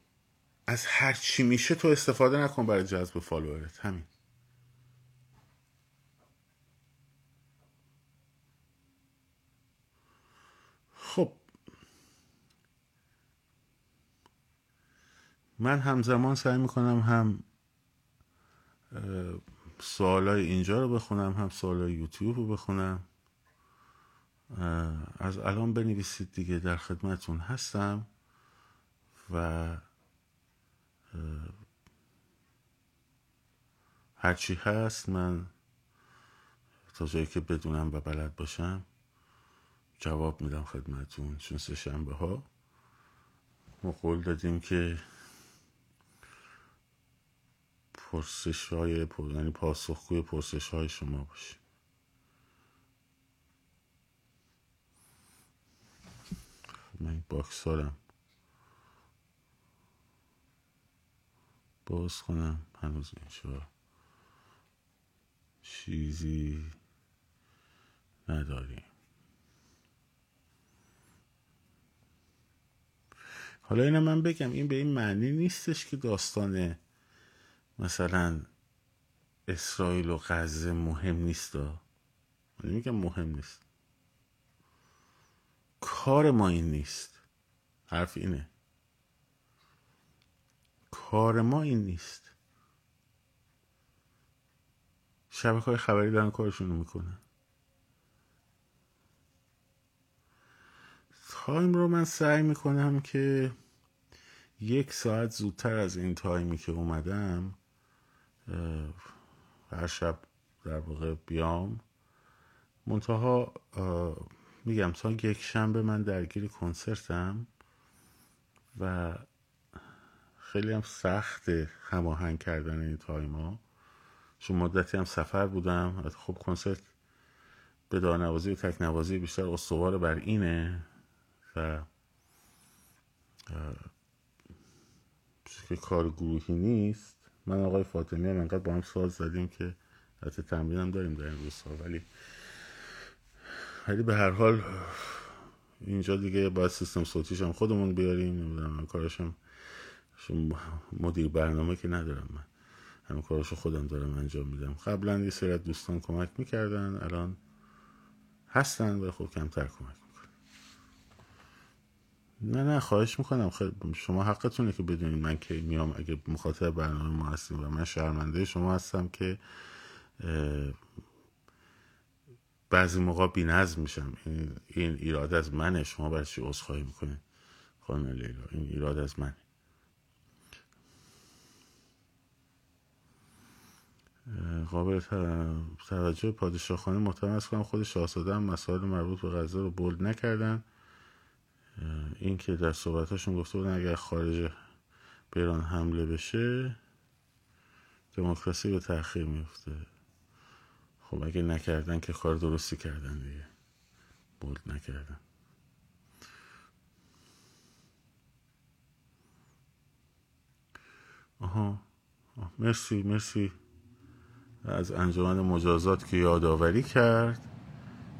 از 0.68 0.86
هر 0.86 1.14
چی 1.14 1.44
میشه 1.44 1.76
تو 1.76 1.88
استفاده 1.88 2.38
نکن 2.38 2.66
برای 2.66 2.84
جذب 2.84 3.20
فالوورت. 3.20 3.80
همین. 3.80 4.04
خب. 11.10 11.34
من 15.60 15.80
همزمان 15.80 16.36
سعی 16.36 16.58
می‌کنم 16.58 17.00
هم 17.00 17.44
سوالای 19.80 20.46
اینجا 20.46 20.82
رو 20.82 20.90
بخونم 20.96 21.34
هم 21.34 21.50
سوالای 21.50 21.94
یوتیوب 21.94 22.36
رو 22.36 22.48
بخونم. 22.48 23.04
از 25.20 25.38
الان 25.38 25.74
بنویسید 25.74 26.32
دیگه 26.32 26.60
در 26.60 26.78
خدمتون 26.78 27.40
هستم 27.40 28.08
و 29.30 29.78
هرچی 34.16 34.54
هست 34.54 35.10
من 35.10 35.46
تا 36.94 37.06
جایی 37.06 37.26
که 37.26 37.40
بدونم 37.40 37.92
و 37.94 38.00
بلد 38.00 38.36
باشم 38.36 38.86
جواب 40.00 40.42
میدم 40.42 40.64
خدمتون. 40.64 41.38
چون 41.38 41.58
سه 41.58 41.76
شنبه 41.76 42.14
ها. 42.14 42.44
ما 43.84 43.92
قول 43.92 44.22
دادیم 44.22 44.60
که 44.60 45.00
پرسش 47.94 48.74
های 48.74 49.06
پر... 49.06 49.32
یعنی 49.32 49.52
پاسخگوی 49.52 50.22
پرسش 50.22 50.70
های 50.70 50.90
شما 50.90 51.24
باشیم 51.24 51.60
خب، 56.68 57.02
من 57.02 57.24
باکس 57.30 57.64
دارم. 57.64 57.98
باز 61.86 62.22
کنم. 62.22 62.66
هنوز 62.82 63.12
اینجا 63.18 63.68
چیزی 65.62 66.72
نداریم. 68.28 68.89
حالا 73.70 73.84
اینم 73.84 74.04
من 74.04 74.22
بگم 74.22 74.52
این 74.52 74.68
به 74.68 74.76
این 74.76 74.94
معنی 74.94 75.32
نیستش 75.32 75.86
که 75.86 75.98
داستان 75.98 76.76
مثلا 77.80 78.42
اسرائیل 79.48 80.10
و 80.10 80.18
غزه 80.18 80.72
مهم 80.72 81.16
نیست 81.16 81.56
میگم 82.64 82.96
مهم 82.96 83.36
نیست. 83.36 83.66
کار 85.82 86.32
ما 86.32 86.48
این 86.48 86.72
نیست. 86.72 87.20
حرف 87.86 88.18
اینه. 88.18 88.50
کار 90.92 91.42
ما 91.42 91.62
این 91.62 91.86
نیست. 91.86 92.32
شبکه 95.30 95.66
های 95.66 95.78
خبری 95.78 96.12
دارن 96.12 96.32
کارشون 96.32 96.70
رو 96.70 96.76
می‌کنن. 96.76 97.18
time 101.30 101.74
رو 101.74 101.88
من 101.88 102.06
سعی 102.06 102.44
می‌کنم 102.44 103.00
که 103.00 103.52
یک 104.62 104.94
ساعت 104.94 105.32
زودتر 105.32 105.74
از 105.74 105.98
این 105.98 106.16
time 106.16 106.49
ی 106.49 106.58
که 106.58 106.72
اومدم 106.72 107.54
هر 109.72 109.88
شب 109.88 110.20
در 110.66 110.80
واقع 110.80 111.16
بیام. 111.26 111.80
منتها 112.88 113.54
میگم 114.66 114.92
تا 114.92 115.12
یک 115.12 115.42
شنبه 115.42 115.82
من 115.82 116.04
درگیر 116.04 116.48
کنسرتم 116.48 117.48
و 118.80 119.16
خیلی 120.38 120.74
هم 120.74 120.82
سخت 120.82 121.50
هماهنگ 121.82 122.40
کردن 122.40 122.82
این 122.82 122.98
time 122.98 123.47
ا 123.47 123.60
چون 124.40 124.58
مدتی 124.58 124.98
هم 124.98 125.06
سفر 125.06 125.48
بودم. 125.48 126.10
خب 126.10 126.34
کنسرت 126.34 126.82
به 127.90 128.00
دارنوازی 128.00 128.52
و 128.52 128.56
تکنوازی 128.56 129.20
بیشتر 129.20 129.46
استوار 129.46 129.98
بر 129.98 130.16
اینه 130.16 130.86
و 131.56 131.82
که 135.70 135.76
کار 135.76 136.10
گروهی 136.10 136.54
نیست. 136.54 137.18
من 137.46 137.64
آقای 137.64 137.84
فاطمی 137.84 138.30
هم 138.30 138.38
انقدر 138.38 138.58
با 138.58 138.74
هم 138.74 138.82
ساز 138.82 139.12
زدیم 139.12 139.48
که 139.48 139.76
حتی 140.26 140.42
تمرین 140.42 140.80
هم 140.80 140.92
داریم 140.92 141.14
در 141.14 141.24
این 141.24 141.44
روزها. 141.44 141.76
ولی 141.84 142.02
ولی 143.88 144.04
به 144.04 144.16
هر 144.16 144.30
حال 144.30 144.62
اینجا 145.82 146.16
دیگه 146.16 146.50
باید 146.50 146.72
سیستم 146.72 147.04
صوتیش 147.04 147.42
هم 147.42 147.52
خودمون 147.52 147.94
بیاریم. 147.96 148.36
نمی‌دونم 148.36 148.86
کارشم 148.86 149.36
مدیر 151.00 151.28
برنامه 151.28 151.76
که 151.76 151.88
ندارم 151.88 152.30
من. 152.34 152.44
همین 153.04 153.22
کاراشو 153.22 153.56
خودم 153.56 153.88
دارم 153.88 154.18
انجام 154.18 154.48
میدم. 154.48 154.74
قبلا 154.74 155.20
یه 155.20 155.30
سری 155.30 155.58
دوستان 155.58 156.00
کمک 156.00 156.30
می‌کردن 156.38 157.00
الان 157.02 157.38
هستن 158.50 158.96
و 159.00 159.12
خب 159.12 159.30
کمتر 159.30 159.68
کمک 159.68 159.96
نه 162.42 162.64
نه 162.64 162.80
خواهش 162.80 163.20
می‌کنم. 163.20 163.50
خیلی 163.50 163.72
شما 163.94 164.24
حقتونه 164.24 164.72
که 164.72 164.84
بدونید 164.84 165.24
من 165.24 165.36
کی 165.36 165.62
میام. 165.62 165.94
اگه 165.98 166.22
مخاطب 166.28 166.70
برنامه 166.70 167.10
ما 167.10 167.26
هستیم 167.26 167.64
و 167.64 167.70
من 167.70 167.86
شرمنده 167.86 168.46
شما 168.46 168.76
هستم 168.76 169.08
که 169.08 169.40
بعضی 172.70 173.00
موقع 173.00 173.28
بی 173.28 173.44
نظم 173.44 173.82
میشم. 173.82 174.14
این, 174.26 174.56
این 174.68 174.96
ایراد 174.96 175.34
از 175.34 175.54
منه. 175.54 175.84
شما 175.84 176.10
برای 176.10 176.26
چی 176.26 176.42
عذرخواهی 176.42 176.84
می‌کنید؟ 176.84 177.20
خانم 177.82 178.08
لیلا 178.08 178.46
این 178.52 178.64
ایراد 178.64 178.98
از 178.98 179.20
منه. 179.20 179.36
قابل 184.72 185.00
توجه 185.90 186.32
پادشاه 186.32 186.78
خانه 186.78 186.98
محترم 186.98 187.40
کنم 187.40 187.64
خود 187.64 187.84
شاهزاده 187.84 188.36
هم 188.36 188.44
مسائل 188.44 188.80
مربوط 188.80 189.22
به 189.22 189.30
غذا 189.30 189.62
رو 189.62 189.72
بولد 189.72 190.04
نکردن. 190.04 190.64
این 192.20 192.38
که 192.38 192.56
در 192.56 192.72
صحبتاشون 192.72 193.36
گفته 193.36 193.58
بودن 193.58 193.80
اگر 193.80 193.96
خارج 193.96 194.52
به 195.32 195.40
ایران 195.40 195.62
حمله 195.62 196.06
بشه 196.06 196.76
دموکراسی 198.14 198.72
به 198.72 198.80
تاخیر 198.80 199.26
میفته 199.26 199.72
خب 201.02 201.24
اگه 201.24 201.42
نکردن 201.42 202.00
که 202.00 202.14
کار 202.14 202.36
درستی 202.36 202.78
کردن 202.78 203.20
دیگه. 203.20 203.46
بولد 204.40 204.62
نکردن. 204.66 205.20
آها. 211.40 211.82
مرسی 212.60 213.04
مرسی. 213.04 213.52
از 214.66 214.92
انجمن 214.92 215.40
مجازات 215.40 216.08
که 216.08 216.18
یادآوری 216.18 216.84
کرد 216.84 217.48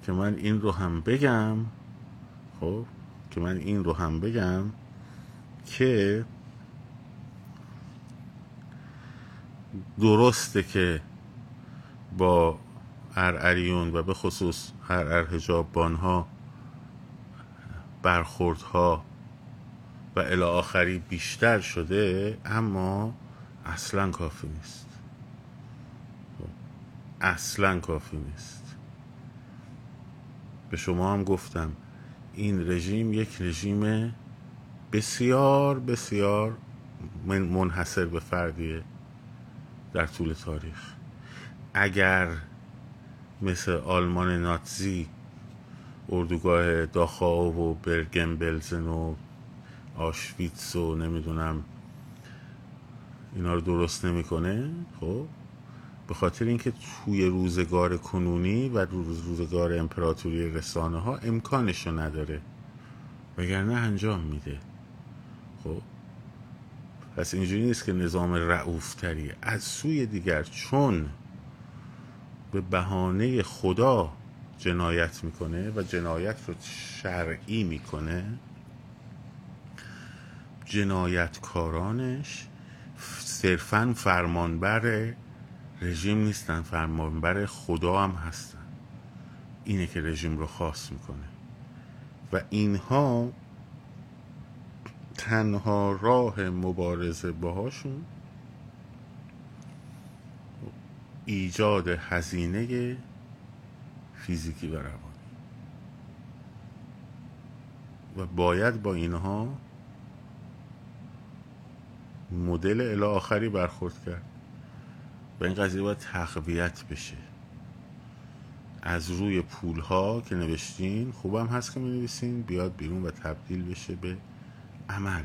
که 0.04 0.12
من 0.12 0.36
این 0.36 0.62
رو 0.62 0.72
هم 0.72 1.02
بگم. 1.02 1.66
خب. 2.60 2.86
که 3.32 3.40
من 3.40 3.58
این 3.58 3.84
رو 3.84 3.94
هم 3.94 4.20
بگم 4.20 4.64
که 5.66 6.26
درسته 10.00 10.64
که 10.64 11.02
با 12.18 12.60
ارعریون 13.16 13.96
و 13.96 14.04
به 14.04 14.14
خصوص 14.14 14.72
ارعر 14.90 15.26
ها 15.96 16.28
برخوردها 18.04 19.04
و 20.16 20.20
الی 20.20 20.42
آخری 20.42 21.00
بیشتر 21.00 21.60
شده 21.60 22.38
اما 22.46 23.14
اصلا 23.66 24.12
کافی 24.12 24.48
نیست. 24.48 24.86
اصلا 27.22 27.80
کافی 27.80 28.18
نیست. 28.18 28.76
به 30.70 30.78
شما 30.78 31.14
هم 31.14 31.24
گفتم 31.24 31.72
این 32.40 32.72
رژیم 32.72 33.14
یک 33.14 33.42
رژیم 33.42 34.14
بسیار 34.92 35.80
بسیار 35.80 36.58
منحصر 37.26 38.06
به 38.06 38.20
فردیه 38.20 38.84
در 39.94 40.06
طول 40.06 40.34
تاریخ. 40.34 40.94
اگر 41.74 42.28
مثل 43.42 43.72
آلمان 43.72 44.42
ناتزی 44.42 45.08
اردوگاه 46.10 46.86
داخاو 46.86 47.56
و 47.56 47.74
برگن 47.74 48.36
بلزن 48.36 48.88
و 48.88 49.16
آشویتس 49.98 50.76
و 50.76 50.96
نمی‌دونم 50.96 51.64
اینا 53.36 53.54
رو 53.54 53.62
درست 53.62 54.06
نمی‌کنه 54.06 54.70
خب؟ 55.00 55.26
به 56.10 56.16
خاطر 56.16 56.46
اینکه 56.46 56.74
توی 57.06 57.26
روزگار 57.26 57.98
کنونی 57.98 58.70
و 58.70 58.86
روزگار 58.86 59.74
امپراتوری 59.74 60.52
رسانه 60.52 61.00
ها 61.00 61.18
امکانش 61.18 61.88
رو 61.88 62.00
نداره. 62.00 62.42
وگرنه 63.38 63.74
انجام 63.74 64.20
میده. 64.20 64.60
خب؟ 65.64 65.82
پس 67.18 67.34
اینجوری 67.34 67.66
نیست 67.66 67.86
که 67.86 67.94
نظام 67.94 68.34
رعوفتری 68.34 69.32
از 69.42 69.64
سوی 69.64 70.06
دیگر 70.06 70.44
چون 70.44 71.10
به 72.52 72.62
بهانه 72.62 73.44
خدا 73.44 74.12
جنایت 74.58 75.24
می‌کنه 75.24 75.72
و 75.76 75.82
جنایت 75.82 76.38
رو 76.48 76.54
شرعی 77.02 77.64
می‌کنه 77.64 78.24
جنایتکارانش 80.66 82.48
صرفا 83.20 83.94
فرمانبر 83.96 85.14
رژیم 85.82 86.18
نیستن 86.18 86.62
فرمانبر 86.62 87.46
خدا 87.46 88.04
هم 88.04 88.12
هستن. 88.12 88.60
اینه 89.66 89.88
که 89.88 90.02
رژیم 90.02 90.38
رو 90.38 90.48
خاص 90.48 90.92
می‌کنه. 90.92 91.28
و 92.34 92.42
اینها 92.50 93.32
تنها 95.18 95.92
راه 96.02 96.42
مبارزه 96.42 97.32
باهاشون 97.32 98.06
ایجاد 101.26 101.88
هزینه 101.88 102.98
فیزیکی 104.16 104.68
و 104.68 104.76
روانی. 104.76 104.96
و 108.18 108.26
باید 108.26 108.82
با 108.82 108.94
اینها 108.94 109.48
مدل 112.32 112.82
الی 112.82 113.04
آخری 113.04 113.50
برخورد 113.50 114.06
کرد. 114.06 114.29
و 115.40 115.44
این 115.44 115.54
قضیه 115.54 115.82
باید 115.82 115.98
تقویت 115.98 116.84
بشه. 116.86 117.16
از 118.82 119.12
روی 119.12 119.42
پول 119.42 119.80
ها 119.80 120.22
که 120.22 120.36
نوشتین 120.36 121.12
خوبم 121.12 121.48
هست 121.48 121.74
که 121.74 121.80
می 121.80 121.90
نویسین 121.90 122.42
بیاد 122.42 122.76
بیرون 122.76 123.04
و 123.04 123.12
تبدیل 123.12 123.72
بشه 123.72 123.96
به 123.96 124.18
عمل. 124.90 125.24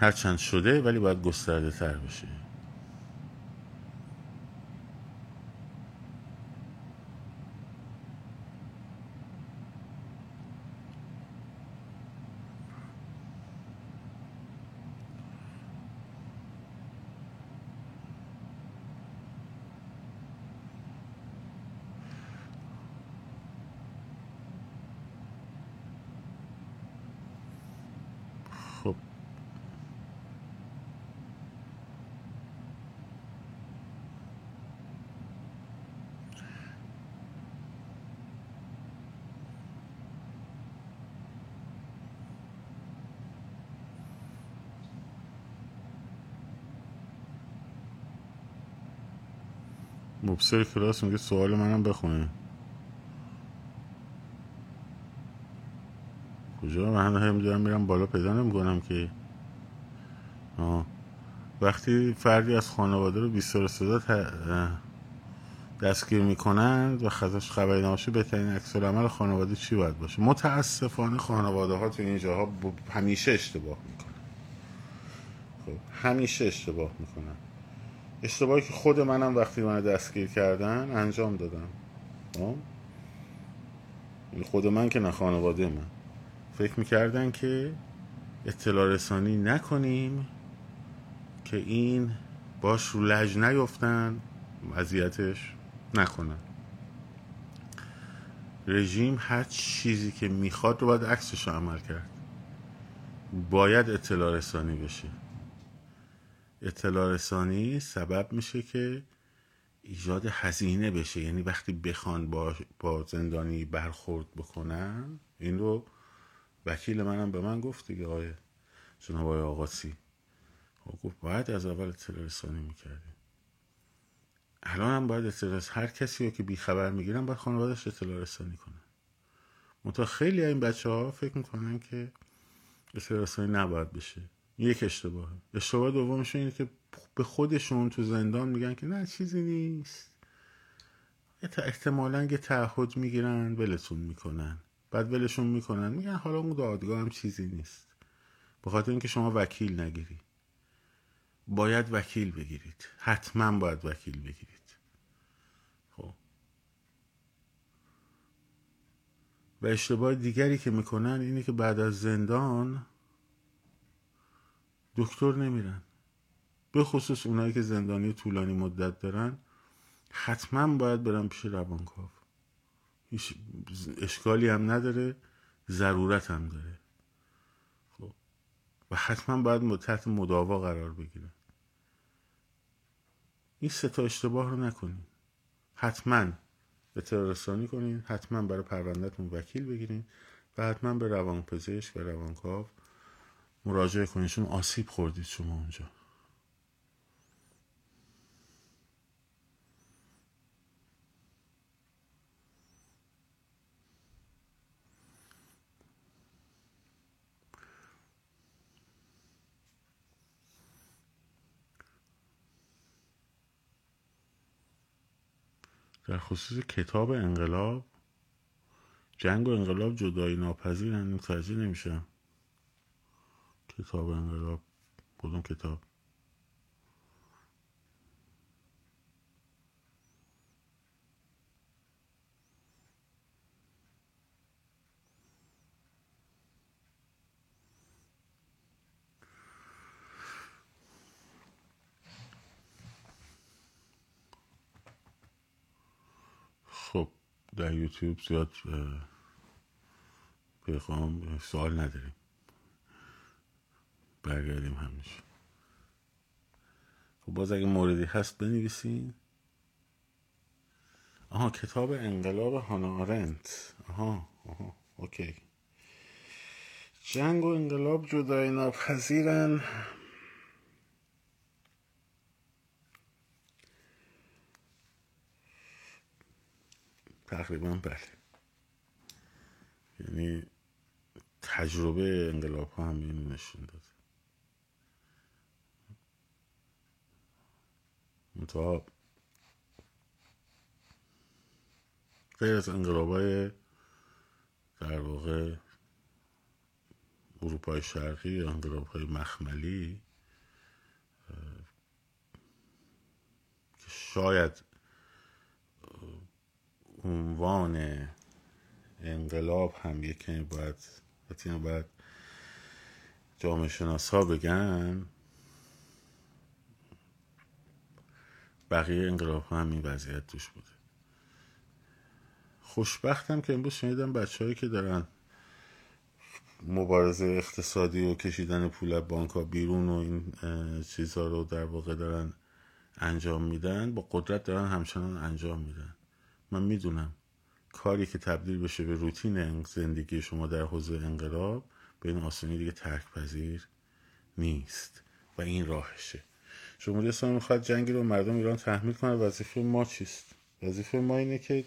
هرچند 0.00 0.38
شده 0.38 0.82
ولی 0.82 0.98
باید 0.98 1.22
گسترده 1.22 1.70
تر 1.70 1.92
بشه. 1.92 2.26
مبصر 50.36 50.64
کلاس 50.64 51.04
میگه 51.04 51.16
سوال 51.16 51.54
منم 51.54 51.82
بخونه. 51.82 52.28
کجا؟ 56.62 56.90
من 56.90 57.22
هم 57.22 57.38
دارم 57.38 57.60
میرم 57.60 57.86
بالا 57.86 58.06
پیدا 58.06 58.32
نمی‌کنم 58.32 58.80
که. 58.80 59.08
آه. 60.58 60.86
وقتی 61.60 62.14
فردی 62.18 62.54
از 62.54 62.70
خانواده 62.70 63.20
رو 63.20 63.28
بیستار 63.28 63.68
صدا 63.68 64.00
دستگیر 65.82 66.22
می‌کنند 66.22 67.02
و 67.02 67.08
خزش 67.08 67.50
خبری 67.50 67.82
نباشه 67.82 68.10
بهترین 68.10 68.48
عکس 68.48 68.76
عمل 68.76 69.08
خانواده 69.08 69.56
چی 69.56 69.76
باید 69.76 69.98
باشه؟ 69.98 70.22
متاسفانه 70.22 71.18
خانواده 71.18 71.74
ها 71.74 71.88
تو 71.88 72.02
این 72.02 72.18
جاها 72.18 72.48
همیشه 72.90 73.32
اشتباه 73.32 73.76
می‌کنن. 73.90 74.12
خب 75.66 76.06
همیشه 76.08 76.44
اشتباه 76.44 76.90
می‌کنن. 76.98 77.36
اشتباهی 78.26 78.62
که 78.62 78.72
خود 78.72 79.00
منم 79.00 79.36
وقتی 79.36 79.62
من 79.62 79.80
دستگیر 79.80 80.26
کردن 80.26 80.90
انجام 80.96 81.36
دادم. 81.36 81.68
خب؟ 82.38 82.54
خود 84.44 84.66
من 84.66 84.88
که 84.88 85.00
نه 85.00 85.10
خانواده 85.10 85.66
من. 85.66 85.86
فکر 86.58 86.72
می‌کردن 86.76 87.30
که 87.30 87.72
اطلاع 88.46 88.86
رسانی 88.86 89.36
نکنیم 89.36 90.26
که 91.44 91.56
این 91.56 92.12
باش 92.60 92.86
رو 92.86 93.00
لج 93.00 93.38
نیفتن 93.38 94.20
وضعیتش 94.76 95.52
نکنن. 95.94 96.38
رژیم 98.66 99.16
هر 99.20 99.44
چیزی 99.44 100.12
که 100.12 100.28
می‌خواد 100.28 100.80
رو 100.80 100.86
باید 100.86 101.04
عکسش 101.04 101.48
عمل 101.48 101.78
کرد. 101.78 102.10
باید 103.50 103.90
اطلاع 103.90 104.36
رسانی 104.36 104.76
بشه. 104.76 105.08
اطلاع 106.62 107.12
رسانی 107.12 107.80
سبب 107.80 108.32
میشه 108.32 108.62
که 108.62 109.02
ایجاد 109.82 110.26
هزینه 110.30 110.90
بشه. 110.90 111.20
یعنی 111.20 111.42
وقتی 111.42 111.72
بخوان 111.72 112.30
با, 112.30 112.56
با 112.78 113.02
زندانی 113.02 113.64
برخورد 113.64 114.26
بکنن 114.36 115.20
این 115.38 115.58
رو 115.58 115.86
وکیل 116.66 117.02
منم 117.02 117.32
به 117.32 117.40
من 117.40 117.60
گفت 117.60 117.86
دیگه 117.86 118.06
آقای 118.06 118.32
جناب 118.98 119.26
آقای 119.26 119.40
آقاسی. 119.40 119.96
خب 120.84 120.98
گفت 121.02 121.20
باید 121.20 121.50
از 121.50 121.66
اول 121.66 121.88
اطلاع 121.88 122.24
رسانی 122.24 122.60
می‌کردیم 122.60 123.14
الان 124.62 124.90
هم 124.90 125.06
باید 125.06 125.26
اطلاع 125.26 125.60
هر 125.70 125.86
کسی 125.86 126.24
رو 126.24 126.30
که 126.30 126.42
بیخبر 126.42 126.90
می‌گیرن 126.90 127.26
باید 127.26 127.38
خانوادش 127.38 127.86
اطلاع 127.86 128.20
رسانی 128.20 128.56
کنن. 128.56 128.82
منتها 129.84 130.06
خیلی 130.06 130.44
این 130.44 130.60
بچه 130.60 130.88
ها 130.88 131.10
فکر 131.10 131.38
می‌کنن 131.38 131.78
که 131.78 132.12
اطلاع 132.94 133.22
رسانی 133.22 133.52
نباید 133.52 133.92
بشه. 133.92 134.22
یک 134.58 134.82
اشتباه 134.82 135.32
اشتباه 135.54 135.90
دومش 135.90 136.36
اینه 136.36 136.50
که 136.50 136.68
به 137.14 137.24
خودشون 137.24 137.90
تو 137.90 138.02
زندان 138.02 138.48
میگن 138.48 138.74
که 138.74 138.86
نه 138.86 139.06
چیزی 139.06 139.42
نیست. 139.42 140.10
احتمالا 141.42 142.24
یه 142.24 142.38
تعهد 142.38 142.96
می‌گیرن 142.96 143.54
ولتون 143.54 143.98
می‌کنن. 143.98 144.58
بعد 144.90 145.12
ولشون 145.12 145.46
می‌کنن. 145.46 145.92
میگن 145.92 146.14
حالا 146.14 146.38
اون 146.38 146.52
دادگاه 146.52 147.00
هم 147.00 147.08
چیزی 147.08 147.46
نیست. 147.46 147.86
به 148.62 148.70
خاطر 148.70 148.90
اینکه 148.90 149.08
شما 149.08 149.32
وکیل 149.34 149.80
نگیری. 149.80 150.18
باید 151.48 151.86
وکیل 151.92 152.32
بگیرید. 152.32 152.88
حتما 152.98 153.58
باید 153.58 153.84
وکیل 153.84 154.18
بگیرید. 154.18 154.76
خب. 155.90 156.14
و 159.62 159.66
اشتباه 159.66 160.14
دیگری 160.14 160.58
که 160.58 160.70
می‌کنن 160.70 161.20
اینه 161.20 161.42
که 161.42 161.52
بعد 161.52 161.80
از 161.80 162.00
زندان 162.00 162.86
دکتر 164.96 165.32
نمیرن. 165.32 165.82
به 166.72 166.84
خصوص 166.84 167.26
اونایی 167.26 167.52
که 167.52 167.62
زندانی 167.62 168.12
طولانی 168.12 168.52
مدت 168.52 168.98
دارن 168.98 169.38
حتما 170.10 170.76
باید 170.76 171.02
برن 171.02 171.28
پیش 171.28 171.44
روانکاو. 171.44 172.08
هیچ 173.10 173.34
اشکالی 174.02 174.48
هم 174.48 174.70
نداره 174.70 175.16
ضرورت 175.68 176.30
هم 176.30 176.48
داره. 176.48 176.78
خب. 177.98 178.12
و 178.90 178.96
حتما 178.96 179.42
باید 179.42 179.76
تحت 179.76 180.08
مداوا 180.08 180.60
قرار 180.60 180.92
بگیره 180.92 181.32
این 183.58 183.70
سه 183.70 183.88
تا 183.88 184.02
اشتباه 184.02 184.50
رو 184.50 184.56
نکنین. 184.56 185.02
حتما 185.74 186.32
به 186.94 187.00
ترورستانی 187.00 187.68
کنین 187.68 188.02
حتما 188.06 188.42
برای 188.42 188.62
پروندهتون 188.62 189.28
وکیل 189.32 189.66
بگیرین 189.66 190.04
و 190.58 190.62
حتما 190.62 190.94
به 190.94 191.08
روانپزشک 191.08 191.96
و 191.96 192.00
روانکاو 192.00 192.66
مراجعه 193.66 194.06
کنین 194.06 194.26
چون 194.28 194.46
آسیب 194.46 194.88
خوردید 194.88 195.24
شما 195.24 195.54
اونجا. 195.54 195.84
در 216.08 216.18
خصوص 216.18 216.58
کتاب 216.58 217.10
انقلاب 217.10 217.84
جنگ 219.18 219.48
و 219.48 219.50
انقلاب 219.50 219.94
جدایی 219.96 220.36
ناپذیرن 220.36 221.06
متوجه 221.06 221.54
نمیشم. 221.54 222.04
کتاب 223.78 224.08
انقلاب؟ 224.08 224.60
کدوم 225.18 225.42
کتاب؟ 225.42 225.78
خب 246.66 247.08
در 247.56 247.74
یوتیوب 247.74 248.20
زیاد 248.20 248.52
پیغام 250.66 251.38
سوال 251.38 251.80
نداریم. 251.80 252.14
برگردیم 254.26 254.74
همیشه. 254.74 255.22
خب 257.20 257.32
باز 257.34 257.52
اگه 257.52 257.66
موردی 257.66 258.04
هست 258.04 258.38
بنویسین 258.38 259.14
آها 261.30 261.50
کتاب 261.50 261.92
انقلاب 261.92 262.54
هانا 262.54 262.96
آرنت. 262.98 263.74
آها 263.88 264.28
آها 264.44 264.76
اوکی. 264.96 265.34
جنگ 267.02 267.44
و 267.44 267.48
انقلاب 267.48 268.06
جدای 268.06 268.50
ناپذیرن. 268.50 269.60
تقریبا 277.26 277.70
بله. 277.70 277.98
یعنی 280.00 280.42
تجربه 281.42 282.30
انقلاب 282.34 282.70
ها 282.70 282.84
هم 282.84 283.32
نشون 283.32 283.68
داد 288.36 288.40
منتها 288.40 288.86
غیر 292.38 292.54
از 292.54 292.68
انقلاب 292.68 293.08
های 293.08 293.50
در 294.80 295.00
واقع 295.00 295.56
اروپای 297.42 297.82
شرقی 297.82 298.30
یا 298.30 298.50
انقلاب 298.50 298.86
های 298.86 299.04
مخملی 299.04 300.00
که 303.78 303.88
شاید 303.88 304.64
عنوان 307.04 308.08
انقلاب 309.00 309.74
هم 309.82 310.04
یکی 310.04 310.40
باید 310.40 310.76
حتی 311.30 311.58
باید 311.58 311.86
جامعه 313.38 313.68
شناس 313.68 314.08
ها 314.08 314.24
بگن 314.24 315.06
بقیه 318.70 319.06
انقلاب 319.10 319.42
ها 319.42 319.60
هم 319.60 319.70
این 319.70 319.82
وضعیت 319.82 320.26
توش 320.26 320.48
بوده. 320.48 320.70
خوشبختم 322.60 323.40
که 323.40 323.54
امروز 323.54 323.72
شنیدم 323.72 324.12
بچه 324.12 324.44
هایی 324.44 324.54
که 324.54 324.68
دارن 324.68 325.06
مبارزه 326.62 327.24
اقتصادی 327.24 328.06
و 328.06 328.14
کشیدن 328.14 328.68
پول 328.68 329.00
بانک 329.00 329.30
ها 329.30 329.44
بیرون 329.44 329.88
و 329.88 329.92
این 329.92 330.32
چیزها 330.82 331.26
رو 331.26 331.44
در 331.44 331.64
واقع 331.64 331.94
دارن 331.94 332.32
انجام 332.98 333.42
میدن 333.42 333.94
با 333.94 334.08
قدرت 334.10 334.44
دارن 334.44 334.68
همچنان 334.68 335.16
انجام 335.16 335.60
میدن. 335.60 335.94
من 336.50 336.62
می‌دونم 336.62 337.12
کاری 337.72 338.06
که 338.06 338.18
تبدیل 338.18 338.58
بشه 338.58 338.84
به 338.84 338.94
روتین 338.94 339.62
زندگی 339.62 340.22
شما 340.22 340.46
در 340.46 340.62
حوزه 340.62 340.94
انقلاب 340.94 341.64
به 342.00 342.08
این 342.08 342.18
آسانی 342.18 342.58
دیگه 342.58 342.72
ترک 342.72 343.12
پذیر 343.12 343.68
نیست 344.38 345.02
و 345.38 345.42
این 345.42 345.66
راهشه. 345.66 346.24
جمهوری 346.78 347.08
اسلامی 347.08 347.34
می‌خواد 347.34 347.62
جنگی 347.62 347.92
رو 347.92 348.02
مردم 348.02 348.36
ایران 348.36 348.56
تحمیل 348.56 348.94
کنه 348.94 349.14
وظیفه 349.14 349.60
ما 349.60 349.84
چیست؟ 349.84 350.34
وظیفه 350.62 350.98
ما 350.98 351.16
اینه 351.16 351.38
که 351.38 351.64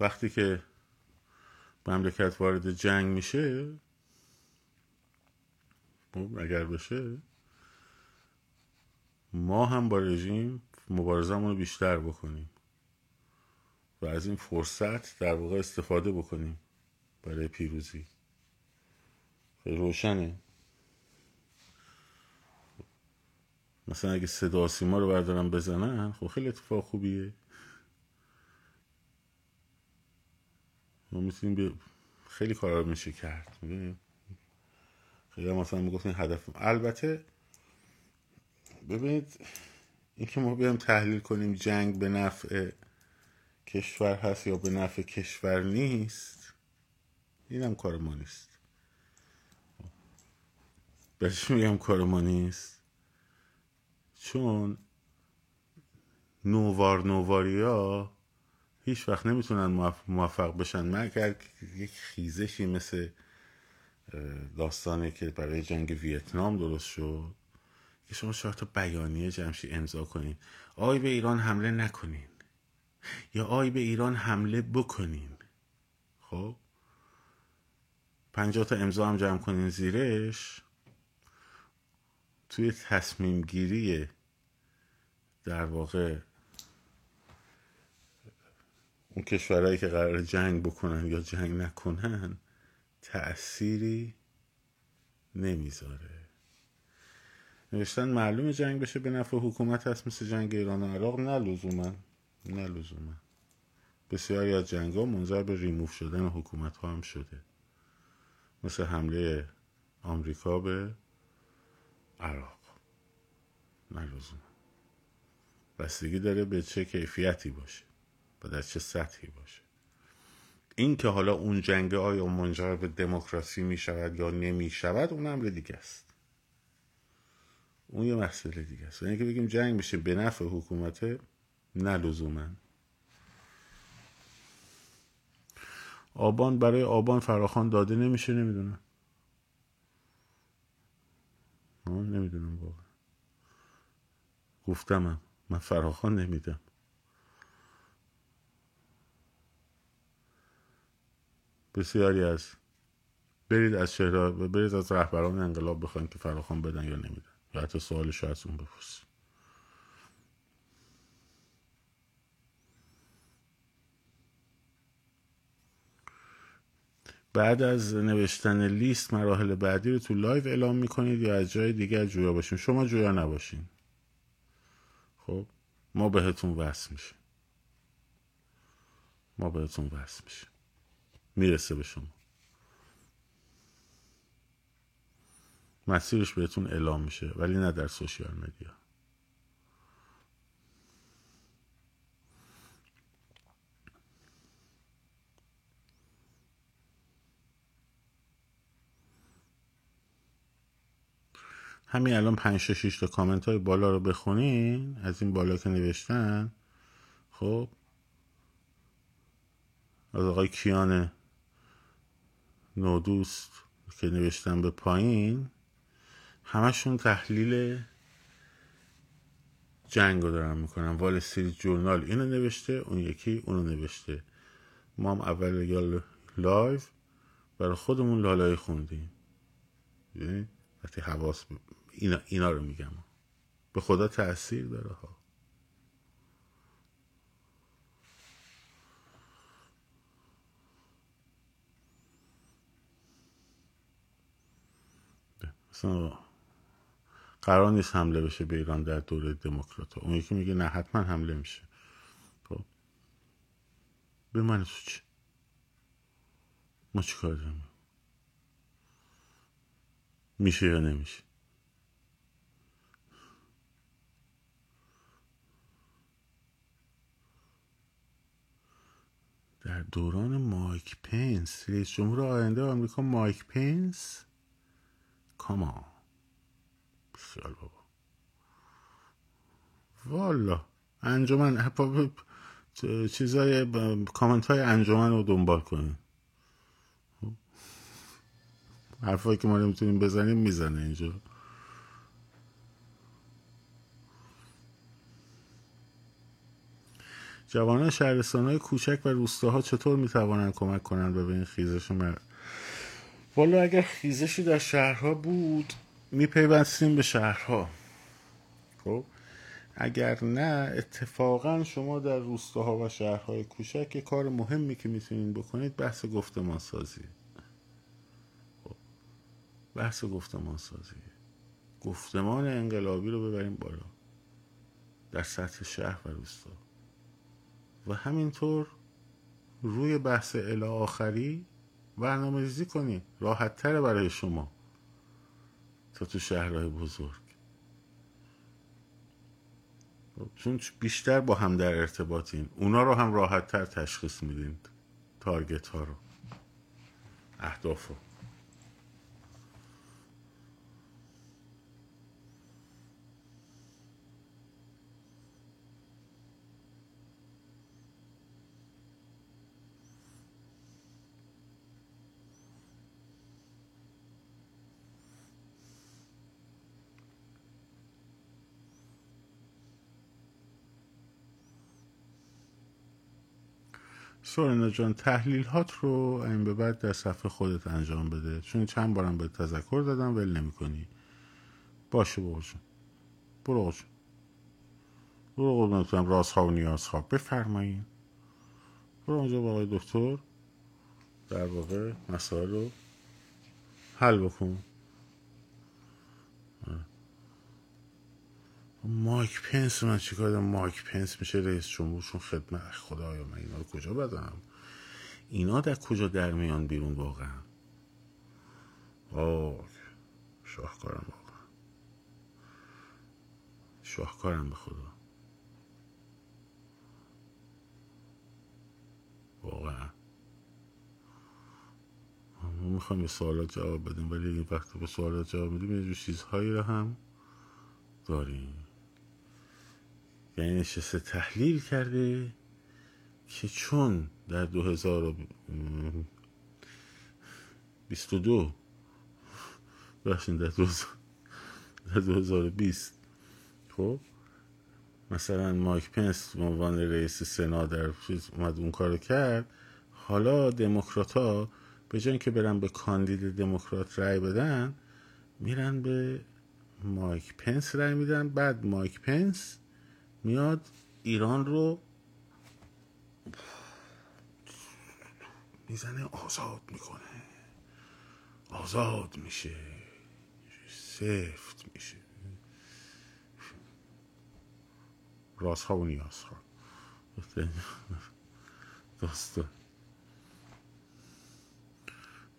وقتی 0.00 0.28
که 0.28 0.62
مملکت 1.86 2.36
وارد 2.40 2.70
جنگ 2.70 3.06
میشه 3.06 3.72
خب، 6.14 6.38
اگر 6.38 6.64
بشه 6.64 7.18
ما 9.32 9.66
هم 9.66 9.88
با 9.88 9.98
رژیم 9.98 10.62
مبارزمون 10.90 11.50
رو 11.50 11.56
بیشتر 11.56 11.98
بکنیم 11.98 12.50
و 14.02 14.06
از 14.06 14.26
این 14.26 14.36
فرصت 14.36 15.18
در 15.18 15.34
واقع 15.34 15.58
استفاده 15.58 16.12
بکنیم 16.12 16.58
برای 17.22 17.48
پیروزی. 17.48 18.06
روشنه. 19.64 20.38
مثلا 23.88 24.12
اگه 24.12 24.26
صدا 24.26 24.68
سیما 24.68 24.98
رو 24.98 25.08
بردارم 25.08 25.50
بزنن 25.50 26.12
خب 26.12 26.26
خیلی 26.26 26.48
اتفاق 26.48 26.84
خوبیه. 26.84 27.32
ما 31.12 31.20
می‌تونیم 31.20 31.80
خیلی 32.28 32.54
کارا 32.54 32.82
میشه 32.82 33.12
کرد 33.12 33.56
خیلی 35.30 35.52
مثلا 35.52 35.80
می‌گفتین 35.80 36.12
هدف 36.16 36.48
البته 36.54 37.24
ببینید 38.88 39.46
اینکه 40.16 40.40
ما 40.40 40.54
بیایم 40.54 40.76
تحلیل 40.76 41.20
کنیم 41.20 41.54
جنگ 41.54 41.98
به 41.98 42.08
نفع 42.08 42.70
کشور 43.66 44.14
هست 44.14 44.46
یا 44.46 44.56
به 44.56 44.70
نفع 44.70 45.02
کشور 45.02 45.62
نیست 45.62 46.54
اینم 47.48 47.74
کار 47.74 47.96
ما 47.96 48.14
نیست. 48.14 48.48
برش 51.18 51.50
میگم 51.50 51.78
کار 51.78 52.04
ما 52.04 52.20
نیست؟ 52.20 52.75
چون 54.26 54.78
نووار 56.44 57.06
نوواریا 57.06 58.12
هیچ 58.84 59.08
وقت 59.08 59.26
نمی‌تونن 59.26 59.94
موفق 60.08 60.56
بشن. 60.56 60.96
مگر 60.96 61.36
یک 61.76 61.90
خیزشی 61.90 62.66
مثل 62.66 63.08
داستانی 64.56 65.10
که 65.10 65.30
برای 65.30 65.62
جنگ 65.62 65.98
ویتنام 66.00 66.58
درست 66.58 66.86
شد 66.86 67.34
که 68.08 68.14
شما 68.14 68.32
چهار 68.32 68.54
تا 68.54 68.66
بیانیه 68.74 69.30
جمشی 69.30 69.70
امضا 69.70 70.04
کنین. 70.04 70.36
آی 70.76 70.98
به 70.98 71.08
ایران 71.08 71.38
حمله 71.38 71.70
نکنین. 71.70 72.28
یا 73.34 73.44
آی 73.44 73.70
به 73.70 73.80
ایران 73.80 74.14
حمله 74.14 74.62
بکنین. 74.62 75.30
خب؟ 76.20 76.56
پنجاه 78.32 78.64
تا 78.64 78.76
امضا 78.76 79.08
هم 79.08 79.16
جمع 79.16 79.38
کنین 79.38 79.68
زیرش. 79.68 80.62
توی 82.48 82.72
تصمیم 82.72 83.40
گیری 83.40 84.08
در 85.46 85.64
واقع 85.64 86.18
اون 89.10 89.24
کشورهایی 89.24 89.78
که 89.78 89.86
قرار 89.86 90.22
جنگ 90.22 90.62
بکنن 90.62 91.06
یا 91.06 91.20
جنگ 91.20 91.50
نکنن 91.50 92.36
تأثیری 93.02 94.14
نمی‌ذاره. 95.34 96.28
نوشتن 97.72 98.08
معلوم 98.08 98.50
جنگ 98.50 98.80
بشه 98.80 99.00
به 99.00 99.10
نفع 99.10 99.36
حکومت 99.36 99.86
هست 99.86 100.06
مثل 100.06 100.26
جنگ 100.26 100.54
ایران 100.54 100.82
و 100.82 100.94
عراق؟ 100.94 101.20
نه 101.20 101.38
لزوما. 101.38 101.94
نه 102.46 102.68
بسیاری 104.10 104.54
از 104.54 104.68
جنگ 104.68 104.94
ها 104.94 105.04
منظر 105.04 105.42
به 105.42 105.56
ریموف 105.56 105.92
شدن 105.92 106.26
حکومت 106.26 106.76
ها 106.76 106.92
هم 106.92 107.00
شده. 107.00 107.42
مثل 108.64 108.84
حمله 108.84 109.48
آمریکا 110.02 110.58
به 110.58 110.94
عراق. 112.20 112.58
نه 113.90 114.06
بستگی 115.78 116.18
داره 116.18 116.44
به 116.44 116.62
چه 116.62 116.84
کیفیتی 116.84 117.50
باشه 117.50 117.84
و 118.44 118.48
در 118.48 118.62
چه 118.62 118.80
سطحی 118.80 119.28
باشه. 119.28 119.60
این 120.76 120.96
که 120.96 121.08
حالا 121.08 121.34
اون 121.34 121.60
جنگ 121.60 121.94
آیا 121.94 122.26
منجر 122.26 122.76
به 122.76 122.88
دموکراسی 122.88 123.62
می 123.62 123.76
شود 123.76 124.16
یا 124.16 124.30
نمی 124.30 124.70
شود 124.70 125.12
اون 125.12 125.26
امر 125.26 125.44
دیگه 125.44 125.76
است. 125.76 126.04
اون 127.88 128.06
یه 128.06 128.14
مسئله 128.14 128.62
دیگه 128.62 128.86
است. 128.86 129.02
یعنی 129.02 129.18
که 129.18 129.24
بگیم 129.24 129.46
جنگ 129.46 129.74
میشه 129.74 129.96
به 129.96 130.14
نفع 130.14 130.44
حکومت 130.44 131.18
نه 131.76 131.96
لزوما. 131.96 132.46
آبان 136.14 136.58
برای 136.58 136.82
آبان 136.82 137.20
فراخان 137.20 137.68
داده 137.68 137.96
نمیشه 137.96 138.32
نمی‌دونم. 138.32 138.78
نمی‌دونم 141.86 142.58
واقعا. 142.58 142.84
گفتمم. 144.66 145.20
من 145.50 145.58
فراخان 145.58 146.16
نمیدم. 146.16 146.60
بسیاری 151.74 152.24
از 152.24 152.48
برید 153.48 153.74
از 153.74 153.94
شهر 153.94 154.30
برید 154.30 154.74
از 154.74 154.92
رهبران 154.92 155.38
انقلاب 155.40 155.82
بخواین 155.84 156.08
که 156.08 156.18
فراخان 156.18 156.62
بدن 156.62 156.84
یا 156.84 156.96
نمیدن. 156.96 157.22
یا 157.54 157.60
حتی 157.60 157.78
سوالش 157.80 158.24
از 158.24 158.46
اون 158.46 158.56
بپرسید 158.56 159.06
بعد 167.34 167.62
از 167.62 167.94
نوشتن 167.94 168.68
لیست 168.68 169.14
مراحل 169.14 169.54
بعدی 169.54 169.92
رو 169.92 169.98
تو 169.98 170.14
live 170.14 170.48
اعلام 170.48 170.76
می‌کنید 170.76 171.22
یا 171.22 171.36
از 171.36 171.52
جای 171.52 171.72
دیگر 171.72 172.06
جویا 172.06 172.32
باشیم 172.32 172.58
شما 172.58 172.86
جویا 172.86 173.12
نباشین. 173.12 173.66
خب 175.26 175.46
ما 175.94 176.08
بهتون 176.08 176.50
وصل 176.54 176.92
میشیم. 176.92 177.18
ما 179.38 179.50
بهتون 179.50 179.86
وصل 179.86 180.24
میشیم. 180.24 180.48
می‌رسه 181.36 181.74
به 181.74 181.82
شما. 181.82 182.06
مسیرش 185.88 186.34
بهتون 186.34 186.66
اعلام 186.66 187.02
میشه 187.02 187.32
ولی 187.36 187.54
نه 187.54 187.72
در 187.72 187.88
social 187.88 188.34
media 188.34 188.70
همین 201.86 202.14
الان 202.14 202.36
پنج 202.36 202.56
شش 202.56 202.98
تا 202.98 203.06
کامنت 203.06 203.44
های 203.44 203.58
بالا 203.58 203.90
رو 203.90 204.00
بخونین 204.00 204.98
از 205.02 205.22
این 205.22 205.32
بالا 205.32 205.56
که 205.56 205.68
نوشتن. 205.68 206.52
خب. 207.30 207.68
از 210.14 210.24
آقای 210.24 210.48
کیان 210.48 211.12
نودوست 212.76 213.50
که 214.00 214.06
نوشتن 214.06 214.62
به 214.62 214.70
پایین. 214.70 215.50
همشون 216.44 216.96
تحلیل 216.96 217.78
جنگ 219.88 220.22
رو 220.22 220.30
دارن 220.30 220.58
می‌کنن. 220.58 220.88
Wall 220.88 221.16
Street 221.16 221.58
Journal 221.58 222.04
اینو 222.04 222.26
نوشته 222.26 222.72
اون 222.72 222.98
یکی 222.98 223.42
اونو 223.46 223.62
نوشته. 223.62 224.22
ما 224.98 225.12
هم 225.12 225.20
اول 225.20 225.68
یا 225.68 226.02
live 226.38 226.80
برای 227.58 227.74
خودمون 227.74 228.20
لالای 228.20 228.56
خوندیم. 228.56 229.10
یعنی 230.14 230.48
وقتی 230.84 231.00
حواس 231.00 231.44
اینا, 231.98 232.20
اینا 232.26 232.50
رو 232.50 232.62
میگم. 232.62 232.92
به 233.72 233.80
خدا 233.80 234.08
تاثیر 234.08 234.66
داره 234.66 234.94
ها. 234.94 235.16
قرار 247.42 247.72
نیست 247.72 247.96
حمله 247.96 248.20
بشه 248.20 248.44
به 248.44 248.56
ایران 248.56 248.82
در 248.82 249.00
دوره 249.00 249.34
دموکرات. 249.34 249.98
اون 249.98 250.14
یکی 250.14 250.34
میگه 250.34 250.54
نه 250.54 250.64
حتما 250.64 251.02
حمله 251.02 251.34
میشه. 251.34 251.62
خب. 252.48 252.64
به 254.32 254.42
من 254.42 254.64
چی؟ 254.64 255.00
ما 256.94 257.02
چی 257.02 257.16
کار 257.16 257.54
میشه 260.38 260.66
یا 260.66 260.80
نمیشه؟ 260.80 261.25
در 269.66 269.82
دوران 269.82 270.36
مایک 270.36 270.96
پنس 271.02 271.64
رئیس 271.68 271.90
جمهور 271.90 272.20
آینده 272.20 272.62
آمریکا 272.62 273.02
مایک 273.02 273.44
پنس؟ 273.44 274.24
کاما 275.38 275.84
بسیار 277.14 277.54
بابا. 277.54 277.84
والا. 280.06 280.64
انجمن 281.02 281.72
چیزای 283.12 283.66
کامنت 284.04 284.46
های 284.46 284.60
انجمن 284.60 285.10
رو 285.10 285.22
دنبال 285.22 285.60
کنیم. 285.60 285.98
حرفایی 289.02 289.38
که 289.38 289.48
ما 289.48 289.58
نمی‌تونیم 289.58 289.98
بزنیم 289.98 290.36
می‌زنه 290.36 290.80
اینجا. 290.82 291.12
جوانان 297.48 297.90
شهرستان 297.90 298.44
های 298.44 298.58
کوچک 298.58 299.00
و 299.04 299.08
روستاها 299.08 299.62
چطور 299.62 299.96
می‌توانند 299.96 300.54
کمک 300.54 300.82
کنند 300.82 301.14
به 301.14 301.20
این 301.20 301.44
خیزش 301.44 301.90
مرد 301.90 302.20
والا 303.36 303.62
اگر 303.62 303.82
خیزشی 303.82 304.42
در 304.42 304.58
شهرها 304.58 305.14
بود 305.14 305.72
میپیوستیم 306.12 306.96
به 306.96 307.02
شهرها. 307.02 307.68
خب؟ 308.84 309.04
اگر 309.74 310.24
نه 310.24 310.72
اتفاقا 310.76 311.64
شما 311.64 311.98
در 311.98 312.18
روستاها 312.18 312.78
و 312.78 312.88
شهرهای 312.88 313.44
کوچک 313.44 314.00
کار 314.04 314.28
مهمی 314.28 314.74
که 314.74 314.88
می‌تونید 314.88 315.34
بکنید 315.34 315.76
بحث 315.76 316.04
گفتمان 316.04 316.58
سازی 316.58 317.04
خب. 318.64 318.76
بحث 319.74 320.04
گفتمان 320.04 320.56
سازی 320.56 320.96
گفتمان 321.80 322.46
انقلابی 322.46 323.10
رو 323.10 323.30
ببریم 323.30 323.54
بالا. 323.54 323.86
در 325.12 325.22
سطح 325.22 325.64
شهر 325.64 326.00
و 326.04 326.08
روستا 326.10 326.50
و 327.86 327.94
همینطور 327.94 328.66
روی 329.62 329.98
بحث 329.98 330.36
اله 330.36 330.66
آخری 330.66 331.46
برنامه 331.98 332.40
ریزی 332.40 332.66
کنید 332.66 333.02
راحت 333.20 333.56
تره 333.56 333.80
برای 333.80 334.10
شما 334.10 334.52
تا 335.94 336.04
تو 336.04 336.18
شهرهای 336.18 336.68
بزرگ. 336.68 337.26
چون 340.36 340.60
بیشتر 340.80 341.20
با 341.20 341.34
هم 341.34 341.56
در 341.56 341.74
ارتباطین. 341.74 342.48
اونا 342.56 342.82
رو 342.82 342.94
هم 342.94 343.14
راحت 343.14 343.46
تر 343.46 343.64
تشخیص 343.64 344.22
میدین. 344.22 344.56
تارگت 345.20 345.66
ها 345.66 345.84
رو. 345.84 345.94
اهداف 347.40 347.88
رو 347.88 347.94
سورینا 374.26 374.70
جان 374.70 374.94
تحلیل 374.94 375.44
هات 375.44 375.72
رو 375.72 375.90
این 376.24 376.44
به 376.44 376.54
بعد 376.54 376.78
در 376.78 376.92
صفحه 376.92 377.28
خودت 377.28 377.66
انجام 377.66 378.10
بده. 378.10 378.40
چون 378.40 378.66
چند 378.66 378.94
بارم 378.94 379.18
به 379.18 379.28
تذکر 379.28 379.82
دادم 379.86 380.16
ول 380.16 380.36
نمی 380.40 380.52
کنی 380.52 380.86
باشه 381.90 382.22
بابا 382.22 382.40
جان 382.40 382.60
برو 383.44 383.60
آقا 383.60 383.70
جان 383.72 383.86
برو 385.36 385.56
قربونتونم 385.56 386.06
راست 386.06 386.32
ها 386.32 386.46
و 386.46 386.50
نیاز 386.50 386.86
ها 386.86 387.00
بفرمایین. 387.00 387.84
برو 389.06 389.16
اونجا 389.16 389.40
با 389.40 389.50
آقای 389.50 389.66
دکتر. 389.70 390.16
در 391.28 391.46
واقع 391.46 391.92
مسائل 392.08 392.50
رو 392.50 392.70
حل 393.98 394.18
بکن. 394.18 394.58
مایک 398.88 399.42
پنس 399.42 399.84
من 399.84 399.98
چیکار 399.98 400.30
دارم؟ 400.30 400.44
مایک 400.44 400.84
پنس 400.84 401.20
میشه 401.20 401.38
رئیس 401.38 401.68
جمهورشون 401.68 402.20
خدمت 402.20 402.72
خدایا 402.72 403.24
من 403.24 403.38
اینا 403.38 403.56
رو 403.56 403.64
کجا 403.64 403.94
بدم؟ 403.94 404.32
اینا 405.28 405.60
در 405.60 405.74
کجا 405.74 406.08
در 406.08 406.32
میان 406.32 406.66
بیرون 406.66 406.92
واقعا؟ 406.92 407.42
آه 409.12 409.68
شاهکارم 410.44 411.06
واقعا. 411.08 411.40
شاهکارم 413.82 414.48
به 414.48 414.54
خدا. 414.54 414.92
واقعا. 419.42 419.88
ما 422.42 422.68
می‌خوایم 422.68 423.02
به 423.02 423.08
سوالات 423.08 423.52
جواب 423.52 423.90
بدیم 423.90 424.10
ولی 424.10 424.28
این 424.28 424.46
وقت 424.50 424.78
به 424.78 424.86
سوالات 424.86 425.28
جواب 425.28 425.52
میدیم 425.52 425.88
یه 425.88 425.94
چیزهایی 425.94 426.52
رو 426.52 426.62
هم 426.62 426.96
داریم. 428.04 428.65
یعنی 430.36 430.60
نشسته 430.60 431.00
تحلیل 431.00 431.60
کرده 431.60 432.32
که 433.28 433.48
چون 433.48 434.10
در 434.28 434.44
دو 434.44 434.62
هزار 434.62 435.16
بیست 437.88 438.12
و 438.12 438.18
دو 438.18 438.52
بخشین 440.06 440.36
در 440.36 442.00
دو 442.00 442.14
هزار 442.14 442.50
بیست 442.50 442.94
خب؟ 443.68 444.00
مثلا 445.10 445.52
مایک 445.52 445.90
پنس 445.90 446.36
به 446.36 446.42
عنوان 446.42 446.78
رئیس 446.78 447.22
سنا 447.22 447.66
در 447.66 447.90
اومد 448.32 448.58
اون 448.58 448.70
کارو 448.70 448.96
کرد. 448.96 449.46
حالا 449.90 450.50
دموکرات 450.50 451.12
ها 451.12 451.48
به 451.88 452.00
جای 452.00 452.18
که 452.18 452.30
برن 452.30 452.60
به 452.60 452.68
کاندید 452.68 453.36
دموکرات 453.36 453.98
رای 453.98 454.20
بدن 454.20 454.74
میرن 455.40 455.82
به 455.82 456.20
مایک 456.84 457.34
پنس 457.36 457.74
رای 457.74 457.94
میدن. 457.94 458.28
بعد 458.28 458.66
مایک 458.66 459.00
پنس 459.00 459.58
میاد 460.26 460.68
ایران 461.02 461.46
رو 461.46 461.82
می‌زنه 465.68 466.04
آزاد 466.04 466.60
می‌کنه. 466.72 467.22
آزاد 468.50 469.16
میشه. 469.16 469.56
سفت 470.68 471.64
میشه. 471.74 471.96
راست 475.38 475.64
ها 475.64 475.76
و 475.78 475.84
نیاز 475.84 476.22
ها 476.22 476.36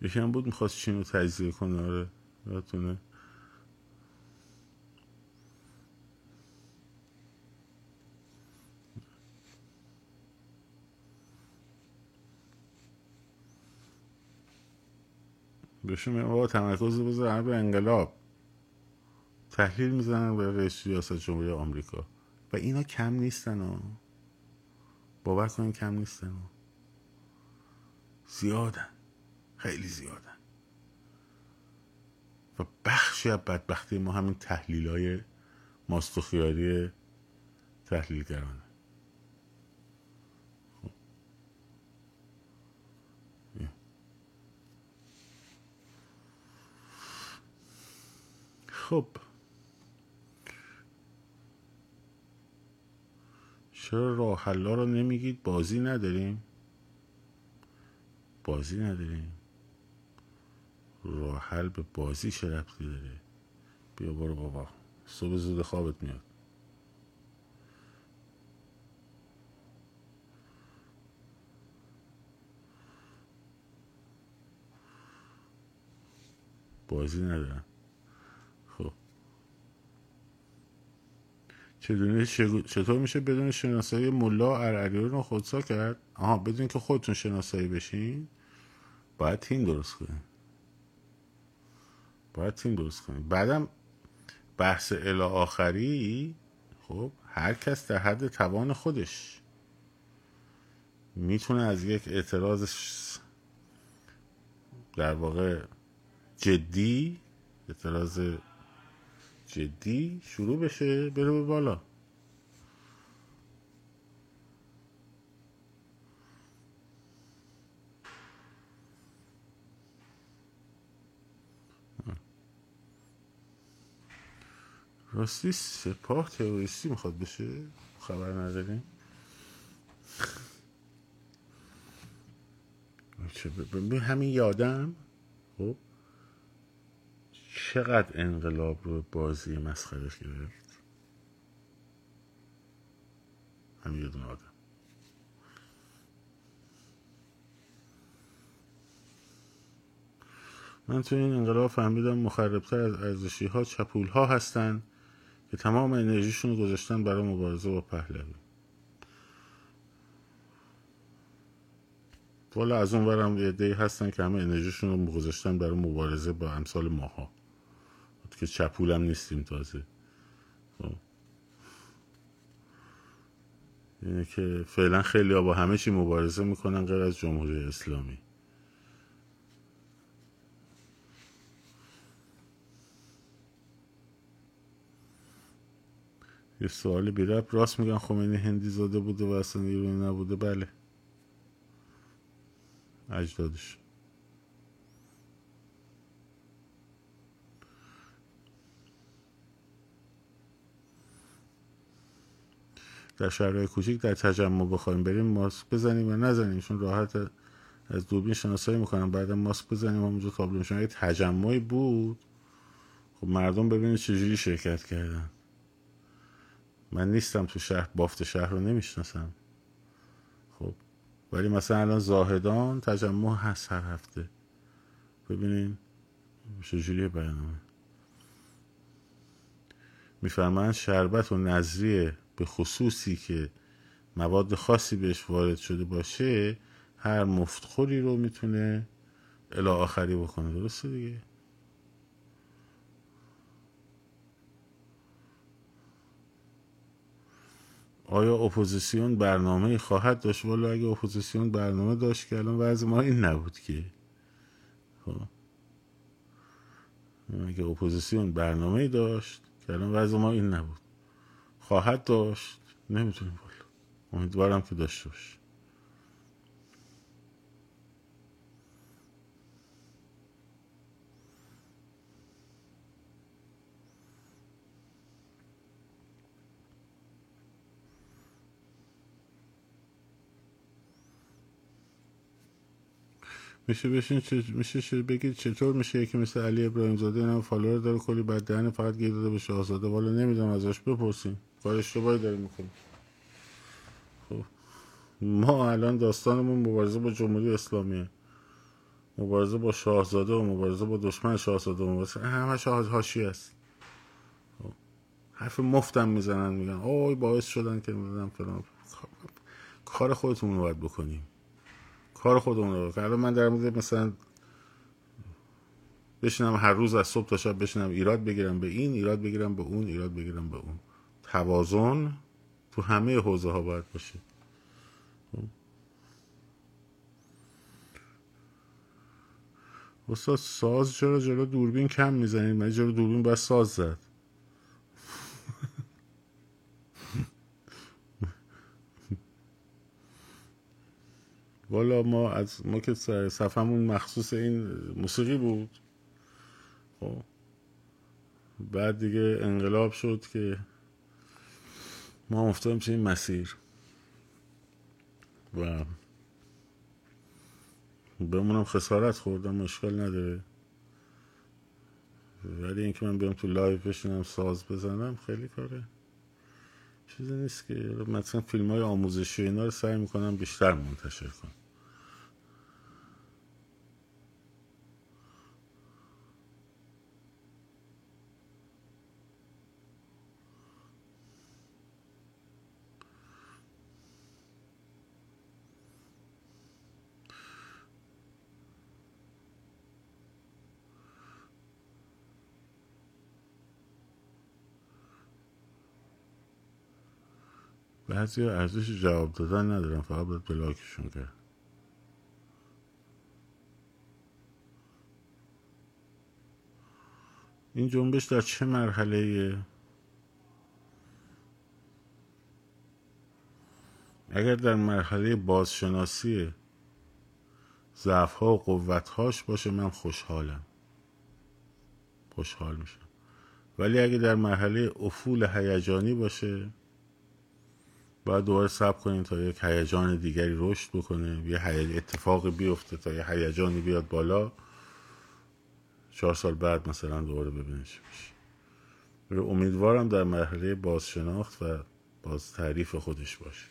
یکی 0.01 0.19
هم 0.19 0.31
بود 0.31 0.45
می‌خواست 0.45 0.75
چین 0.75 0.97
رو 0.97 1.03
تجزیه 1.03 1.51
کنه 1.51 1.81
آره. 1.81 2.09
یادتونه؟ 2.45 2.97
بهشون 15.87 16.23
بابا 16.23 16.47
تمرکز 16.47 17.01
بذار 17.01 17.41
به 17.41 17.55
انقلاب. 17.55 18.13
تحلیل 19.51 19.91
می‌زنن 19.91 20.37
به 20.37 20.57
رئیس 20.57 20.87
ریاست 20.87 21.13
جمهوری 21.13 21.51
آمریکا. 21.51 22.07
و 22.53 22.55
اینا 22.55 22.83
کم 22.83 23.13
نیستن 23.13 23.61
ها. 23.61 23.79
باور 25.23 25.47
کنیم 25.47 25.71
کم 25.71 25.93
نیستن 25.93 26.31
ها. 26.31 26.51
زیادن. 28.27 28.89
خیلی 29.57 29.87
زیادن. 29.87 30.37
و 32.59 32.63
بخشی 32.85 33.29
از 33.29 33.39
بدبختی 33.39 33.97
ما 33.97 34.11
همین 34.11 34.33
تحلیل 34.33 34.87
های 34.87 35.21
ماست 35.89 36.17
و 36.17 36.21
خیاری 36.21 36.91
تحلیلگرانه. 37.85 38.66
خب. 48.89 49.07
چرا 53.71 54.15
راه 54.15 54.53
رو 54.53 54.85
نمیگید؟ 54.85 55.43
بازی 55.43 55.79
نداریم. 55.79 56.43
بازی 58.43 58.79
نداریم. 58.79 59.31
راه 61.03 61.63
به 61.69 61.83
بازی 61.93 62.31
چه 62.31 62.57
ربطی 62.57 62.85
داره؟ 62.85 63.21
بیا 63.95 64.13
برو 64.13 64.35
بابا. 64.35 64.67
صبح 65.05 65.35
زود 65.35 65.61
خوابت 65.61 66.03
میاد. 66.03 66.21
بازی 76.87 77.21
ندارم. 77.21 77.63
چطور 81.87 82.25
چطور 82.61 82.99
میشه 82.99 83.19
بدون 83.19 83.51
شناسایی 83.51 84.09
ملا 84.09 84.57
ارعلی 84.57 84.97
رو 84.97 85.23
خودسا 85.23 85.61
کرد؟ 85.61 85.97
آها 86.15 86.37
بدون 86.37 86.67
که 86.67 86.79
خودتون 86.79 87.15
شناسایی 87.15 87.67
بشین؟ 87.67 88.27
باید 89.17 89.39
تیم 89.39 89.65
درست 89.65 89.93
کنیم 89.93 90.23
باید 92.33 92.53
تیم 92.53 92.75
درست 92.75 93.01
کنیم 93.01 93.29
بعدم 93.29 93.67
بحث 94.57 94.91
الی 94.91 95.21
آخری 95.21 96.35
خب 96.87 97.11
هر 97.27 97.53
کس 97.53 97.87
در 97.87 97.97
حد 97.97 98.27
توان 98.27 98.73
خودش 98.73 99.41
می‌تونه 101.15 101.61
از 101.63 101.83
یک 101.83 102.07
اعتراض 102.07 102.69
در 104.97 105.13
واقع 105.13 105.61
جدی 106.37 107.19
اعتراض 107.69 108.19
جدی 109.57 110.21
شروع 110.23 110.59
بشه 110.59 111.09
بره 111.09 111.31
به 111.31 111.43
بالا. 111.43 111.81
راستی 125.13 125.51
سپاه 125.51 126.29
تروریستی 126.29 126.89
می‌خواد 126.89 127.17
بشه؟ 127.17 127.47
خبر 127.99 128.31
نداریم؟ 128.31 128.83
همین 133.99 134.29
یادم 134.29 134.95
خب. 135.57 135.75
چقدر 137.73 138.21
انقلاب 138.21 138.79
رو 138.83 139.01
بازی 139.11 139.57
مسخره 139.57 139.99
گرفت؟ 139.99 140.79
همین 143.83 144.01
یه 144.01 144.07
آدم. 144.07 144.41
من 150.87 151.01
تو 151.01 151.15
این 151.15 151.33
انقلاب 151.33 151.71
فهمیدم 151.71 152.17
مخربتر 152.17 152.79
از 152.79 153.03
ارزشی 153.03 153.47
ها 153.47 153.63
چپول 153.63 154.07
ها 154.07 154.25
هستن 154.25 154.83
که 155.51 155.57
تمام 155.57 155.93
انرژیشون 155.93 156.51
رو 156.51 156.63
گذاشتن 156.63 157.03
برای 157.03 157.23
مبارزه 157.23 157.69
با 157.69 157.81
پهلوی. 157.81 158.33
والا 162.55 162.77
از 162.77 162.93
اون 162.93 163.05
برم 163.05 163.37
یه 163.37 163.75
هستن 163.75 164.09
که 164.09 164.23
همه 164.23 164.41
انرژیشون 164.41 164.89
رو 164.89 165.13
گذاشتن 165.13 165.57
برای 165.57 165.75
مبارزه 165.75 166.31
با 166.31 166.51
امثال 166.51 166.87
ماها. 166.87 167.36
که 168.39 168.47
چپولم 168.47 169.01
نیستیم 169.01 169.43
تازه. 169.43 169.83
خب. 170.77 170.95
اینه 174.01 174.25
که 174.25 174.63
فعلا 174.67 175.01
خیلی 175.01 175.33
ها 175.33 175.41
با 175.41 175.53
همه 175.53 175.77
چی 175.77 175.91
مبارزه 175.91 176.43
می‌کنن 176.43 176.85
غیر 176.85 177.01
از 177.01 177.17
جمهوری 177.17 177.63
اسلامی. 177.63 178.17
یه 186.61 186.67
سوال 186.67 187.11
بیرب 187.11 187.47
راست 187.51 187.79
میگن 187.79 187.97
خمینی 187.97 188.35
هندی 188.35 188.69
زاده 188.69 188.99
بوده 188.99 189.25
و 189.25 189.29
اصلا 189.29 189.61
ایرانی 189.61 190.05
نبوده؟ 190.05 190.35
بله. 190.35 190.67
اجدادش. 193.09 193.77
در 203.17 203.29
شهرهای 203.29 203.67
کوچیک 203.67 204.01
در 204.01 204.13
تجمع 204.13 204.65
بخوایم 204.65 205.03
بریم 205.03 205.25
ماسک 205.25 205.65
بزنیم 205.71 206.07
و 206.07 206.15
نزنیم؟ 206.15 206.59
چون 206.59 206.79
راحت 206.79 207.15
از 207.89 208.07
دوربین 208.07 208.33
شناسایی 208.33 208.77
می‌کنم. 208.77 209.11
بعد 209.11 209.31
ماسک 209.31 209.69
بزنیم 209.69 210.05
همونجا 210.05 210.29
تابلو 210.29 210.59
میشن 210.59 210.77
اگه 210.77 210.87
تجمعی 210.87 211.59
بود. 211.59 212.19
خب 213.21 213.27
مردم 213.27 213.69
ببینید 213.69 213.97
چجوری 213.97 214.37
شرکت 214.37 214.83
کردن. 214.83 215.29
من 216.91 217.11
نیستم 217.11 217.45
تو 217.45 217.59
شهر 217.59 217.89
بافت 217.95 218.23
شهر 218.23 218.49
رو 218.49 218.59
نمی‌شناسم. 218.59 219.29
خب 220.59 220.73
ولی 221.33 221.47
مثلا 221.47 221.77
الان 221.77 221.99
زاهدان 221.99 222.81
تجمع 222.81 223.35
هست 223.35 223.71
هر 223.71 223.93
هفته. 223.93 224.29
ببینین 225.29 225.77
چجوری 226.61 227.07
برنامه. 227.07 227.61
میفرمایند 230.21 230.73
شربت 230.73 231.31
و 231.31 231.37
نظریه 231.37 232.17
به 232.37 232.45
خصوصی 232.45 233.15
که 233.15 233.49
مواد 234.17 234.55
خاصی 234.55 234.95
بهش 234.95 235.29
وارد 235.29 235.57
شده 235.57 235.83
باشه 235.83 236.57
هر 236.97 237.23
مفتخوری 237.23 238.01
رو 238.01 238.17
می‌تونه 238.17 238.87
الی 239.51 239.69
آخری 239.69 240.15
بکنه. 240.15 240.53
درسته 240.53 240.89
دیگه؟ 240.89 241.17
آیا 248.05 248.35
اپوزیسیون 248.35 249.15
برنامه 249.15 249.77
خواهد 249.77 250.19
داشت؟ 250.19 250.45
والا 250.45 250.71
اگه 250.71 250.85
اپوزیسیون 250.85 251.51
برنامه 251.51 251.95
داشت 251.95 252.27
که 252.27 252.37
الان 252.37 252.55
وضع 252.55 252.87
ما 252.87 253.01
این 253.01 253.25
نبود 253.25 253.59
که. 253.59 253.83
خب. 255.05 255.21
اگه 257.47 257.65
اپوزیسیون 257.65 258.31
برنامه 258.31 258.87
داشت 258.87 259.41
که 259.67 259.73
الان 259.73 259.91
وضع 259.95 260.17
ما 260.17 260.31
این 260.31 260.53
نبود. 260.53 260.86
خواهد 261.67 262.03
داشت. 262.03 262.59
نمی‌تونیم 262.89 263.39
والا 263.43 263.65
امیدوارم 264.13 264.61
که 264.61 264.75
داشته 264.75 265.09
باشه. 265.09 265.37
میشه 283.67 283.89
بشین 283.89 284.19
چه... 284.19 284.43
میشه 284.47 285.01
بگید 285.01 285.33
چطور 285.33 285.75
میشه 285.75 285.99
یکی 285.99 286.17
مثل 286.17 286.41
علی 286.41 286.65
ابراهیم 286.65 286.95
زاده 286.95 287.19
اینم 287.19 287.41
فالوور 287.41 287.79
داره 287.79 287.97
کلی 287.99 288.23
بعد 288.23 288.43
دهن 288.43 288.69
فقط 288.69 288.97
گیر 288.97 289.13
داده 289.13 289.29
به 289.29 289.37
شاهزاده 289.37 289.87
والا 289.87 290.11
نمی‌دونم 290.11 290.49
ازش 290.49 290.79
بپرسیم 290.79 291.37
کار 291.63 291.75
اشتباهی 291.75 292.19
داره 292.19 292.37
می‌کنیم. 292.37 292.71
خب 294.29 294.43
ما 295.21 295.71
الان 295.71 295.97
داستانمون 295.97 296.59
مبارزه 296.59 296.99
با 296.99 297.11
جمهوری 297.11 297.53
اسلامیه. 297.53 298.09
مبارزه 299.17 299.57
با 299.57 299.71
شاهزاده 299.71 300.33
و 300.33 300.43
مبارزه 300.43 300.85
با 300.85 300.97
دشمن 300.97 301.37
شاهزاده 301.37 301.83
و 301.83 301.89
مبارزه. 301.89 302.19
همه 302.19 302.57
هاشی 302.87 303.23
است. 303.23 303.55
خب. 304.63 304.71
حرف 305.33 305.59
مفتم 305.59 306.09
می‌زنن 306.09 306.53
میگن 306.53 306.73
اوی 306.73 307.15
باعث 307.15 307.45
شدن 307.45 307.79
که 307.79 307.93
می‌دونم 307.93 308.29
فلان. 308.29 308.63
کار 309.85 310.13
خودتون 310.13 310.55
رو 310.55 310.61
باید 310.61 310.79
بکنیم. 310.79 311.23
کار 312.13 312.39
خودمون 312.39 312.73
رو. 312.73 312.99
الان 312.99 313.19
من 313.19 313.33
در 313.33 313.49
مورد 313.49 313.77
مثلا 313.77 314.13
بشینم 316.23 316.55
هر 316.55 316.73
روز 316.73 316.95
از 316.95 317.07
صبح 317.07 317.27
تا 317.27 317.37
شب 317.37 317.63
بشینم 317.63 317.89
ایراد 317.89 318.23
بگیرم 318.23 318.59
به 318.59 318.67
این 318.67 318.93
ایراد 318.93 319.21
بگیرم 319.21 319.55
به 319.55 319.61
اون 319.61 319.87
ایراد 319.87 320.13
بگیرم 320.13 320.49
به 320.49 320.57
اون. 320.57 320.79
توازن 321.27 322.13
تو 322.71 322.81
همه 322.81 323.19
حوزه 323.19 323.51
ها 323.51 323.61
باید 323.61 323.91
باشه. 323.93 324.19
استاد 330.09 330.35
ساز 330.35 330.93
چرا 330.93 331.19
جلو 331.19 331.45
دوربین 331.45 331.87
کم 331.87 332.13
می‌زنید 332.13 332.55
من 332.55 332.71
جلو 332.71 332.91
دوربین 332.91 333.23
باید 333.23 333.37
ساز 333.37 333.67
زد. 333.67 333.97
والا 341.69 342.03
ما 342.03 342.31
از 342.31 342.65
ما 342.65 342.79
که 342.79 342.93
صفمون 343.29 343.85
مخصوص 343.85 344.33
این 344.33 344.67
موسیقی 344.95 345.37
بود. 345.37 345.69
خب. 346.99 347.21
بعد 348.71 348.99
دیگه 348.99 349.39
انقلاب 349.41 349.91
شد 349.91 350.25
که 350.33 350.57
ما 352.29 352.49
افتادیم 352.49 352.79
چه 352.79 352.91
این 352.91 353.03
مسیر. 353.03 353.57
و 355.57 355.85
بمونم 358.19 358.63
خسارت 358.63 359.15
خوردم 359.15 359.55
مشکل 359.55 359.99
نداره. 359.99 360.39
ولی 362.61 362.83
اینکه 362.83 363.05
من 363.05 363.17
بیام 363.17 363.33
تو 363.33 363.47
لایو 363.47 363.77
بشینم 363.77 364.23
ساز 364.23 364.65
بزنم 364.65 365.15
خیلی 365.15 365.47
کاره. 365.47 365.83
چیزی 367.07 367.33
نیست 367.33 367.67
که. 367.67 367.73
مثلا 368.07 368.41
فیلم 368.41 368.71
های 368.71 368.81
آموزشی 368.81 369.43
اینا 369.43 369.65
رو 369.65 369.71
سعی 369.71 369.97
می‌کنم 369.97 370.35
بیشتر 370.35 370.73
منتشر 370.73 371.27
کنم. 371.27 371.51
بعضی 398.07 398.43
ارزش 398.43 399.01
جواب 399.01 399.33
دادن 399.33 399.71
ندارن 399.71 400.01
فقط 400.01 400.27
باید 400.27 400.45
بلاکشون 400.45 401.09
کرد. 401.09 401.33
این 407.73 407.87
جنبش 407.87 408.25
در 408.25 408.41
چه 408.41 408.65
مرحله 408.65 409.57
اگر 414.29 414.55
در 414.55 414.75
مرحله 414.75 415.35
بازشناسی 415.35 416.53
ضعف 417.95 418.33
ها 418.33 418.53
و 418.53 418.57
قوت 418.57 419.09
هاش 419.09 419.43
باشه 419.43 419.71
من 419.71 419.89
خوشحالم. 419.89 420.61
خوشحال 422.35 422.75
میشم. 422.75 422.99
ولی 423.79 423.99
اگه 423.99 424.17
در 424.17 424.35
مرحله 424.35 424.91
افول 424.99 425.43
هیجانی 425.43 426.13
باشه 426.13 426.69
باید 428.27 428.45
دوباره 428.45 428.67
سب 428.67 428.97
کنیم 428.99 429.23
تا 429.23 429.39
یک 429.39 429.63
هیجان 429.63 430.15
دیگری 430.15 430.55
رشد 430.57 430.89
بکنه. 430.93 431.49
یه 431.49 431.97
اتفاق 431.97 432.49
بیفته 432.49 432.97
تا 432.97 433.13
یه 433.13 433.29
هیجانی 433.29 433.81
بیاد 433.81 434.07
بالا. 434.07 434.51
چهار 436.11 436.33
سال 436.33 436.53
بعد 436.53 436.89
مثلا 436.89 437.21
دوباره 437.21 437.49
ببینش 437.49 438.01
میشه 438.09 439.41
امیدوارم 439.41 440.09
در 440.09 440.23
مرحله 440.23 440.75
بازشناخت 440.75 441.61
و 441.61 441.77
باز 442.23 442.53
تعریف 442.53 442.95
خودش 442.95 443.37
باشه. 443.37 443.65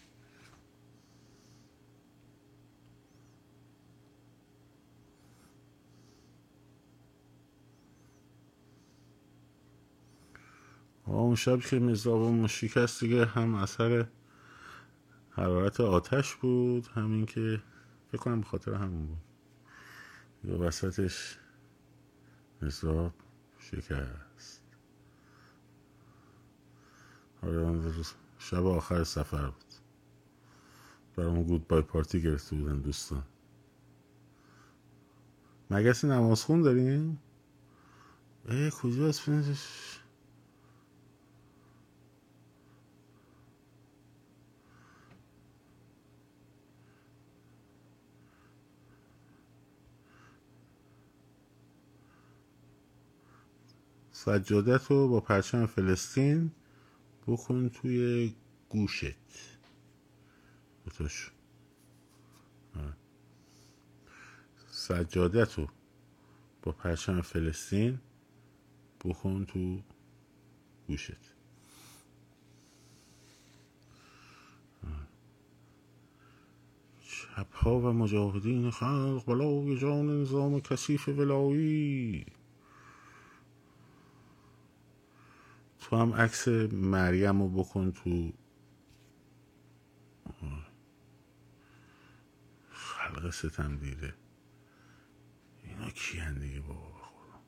اون 11.07 11.35
شب 11.35 11.61
که 11.61 11.79
میزابون 11.79 12.47
شکست 12.47 13.01
دیگه 13.01 13.25
هم 13.25 13.55
اثر 13.55 14.07
حرارت 15.37 15.81
آتش 15.81 16.35
بود 16.35 16.87
همین 16.87 17.27
که 17.27 17.63
فکر 18.09 18.19
کنم 18.19 18.41
بخاطر 18.41 18.75
همون 18.75 19.07
بود. 19.07 19.19
یا 20.45 20.59
وسطش 20.59 21.39
حساب 22.63 23.13
شکست. 23.59 24.63
آره 27.43 27.93
شب 28.39 28.67
آخر 28.67 29.05
سفر 29.05 29.47
بود. 29.47 29.65
برامون 31.17 31.43
گود 31.43 31.69
بای 31.69 31.83
پارتی 31.83 32.23
گرفته 32.23 32.57
بودن 32.57 32.79
دوستان. 32.79 33.23
مگسی 35.71 36.07
نماز 36.07 36.43
خون 36.45 36.63
داریم؟ 36.63 37.19
ای 38.49 38.71
کجاست 38.83 39.21
فیلمش 39.21 40.01
سجادت 54.27 54.91
رو 54.91 55.09
با 55.09 55.21
پرچم 55.21 55.67
فلسطین 55.67 56.51
بخون 57.27 57.69
توی 57.69 58.35
گوشت. 58.69 59.17
بتاش 60.87 61.31
سجادت 64.69 65.55
رو 65.59 65.69
با 66.63 66.73
پرچم 66.73 67.21
فلسطین 67.21 67.99
بخون 69.05 69.47
تو 69.47 69.81
گوشت. 70.87 71.35
چپ 77.03 77.55
ها 77.55 77.81
و 77.81 77.93
مجاهدین 77.93 78.71
خلق 78.71 79.25
بلای 79.27 79.79
جان 79.79 80.21
نظام 80.21 80.61
کسیف 80.61 81.09
ولایی. 81.09 82.27
تو 85.91 85.97
هم 85.97 86.13
عکس 86.15 86.49
مریم 86.73 87.43
رو 87.43 87.49
بکن 87.49 87.91
تو. 87.91 88.33
خلق 92.71 93.31
ستم 93.31 93.77
دیده. 93.77 94.15
اینا 95.63 95.91
کیان 95.91 96.39
دیگه 96.39 96.61
بابا؟ 96.61 96.91
بخورم 96.91 97.43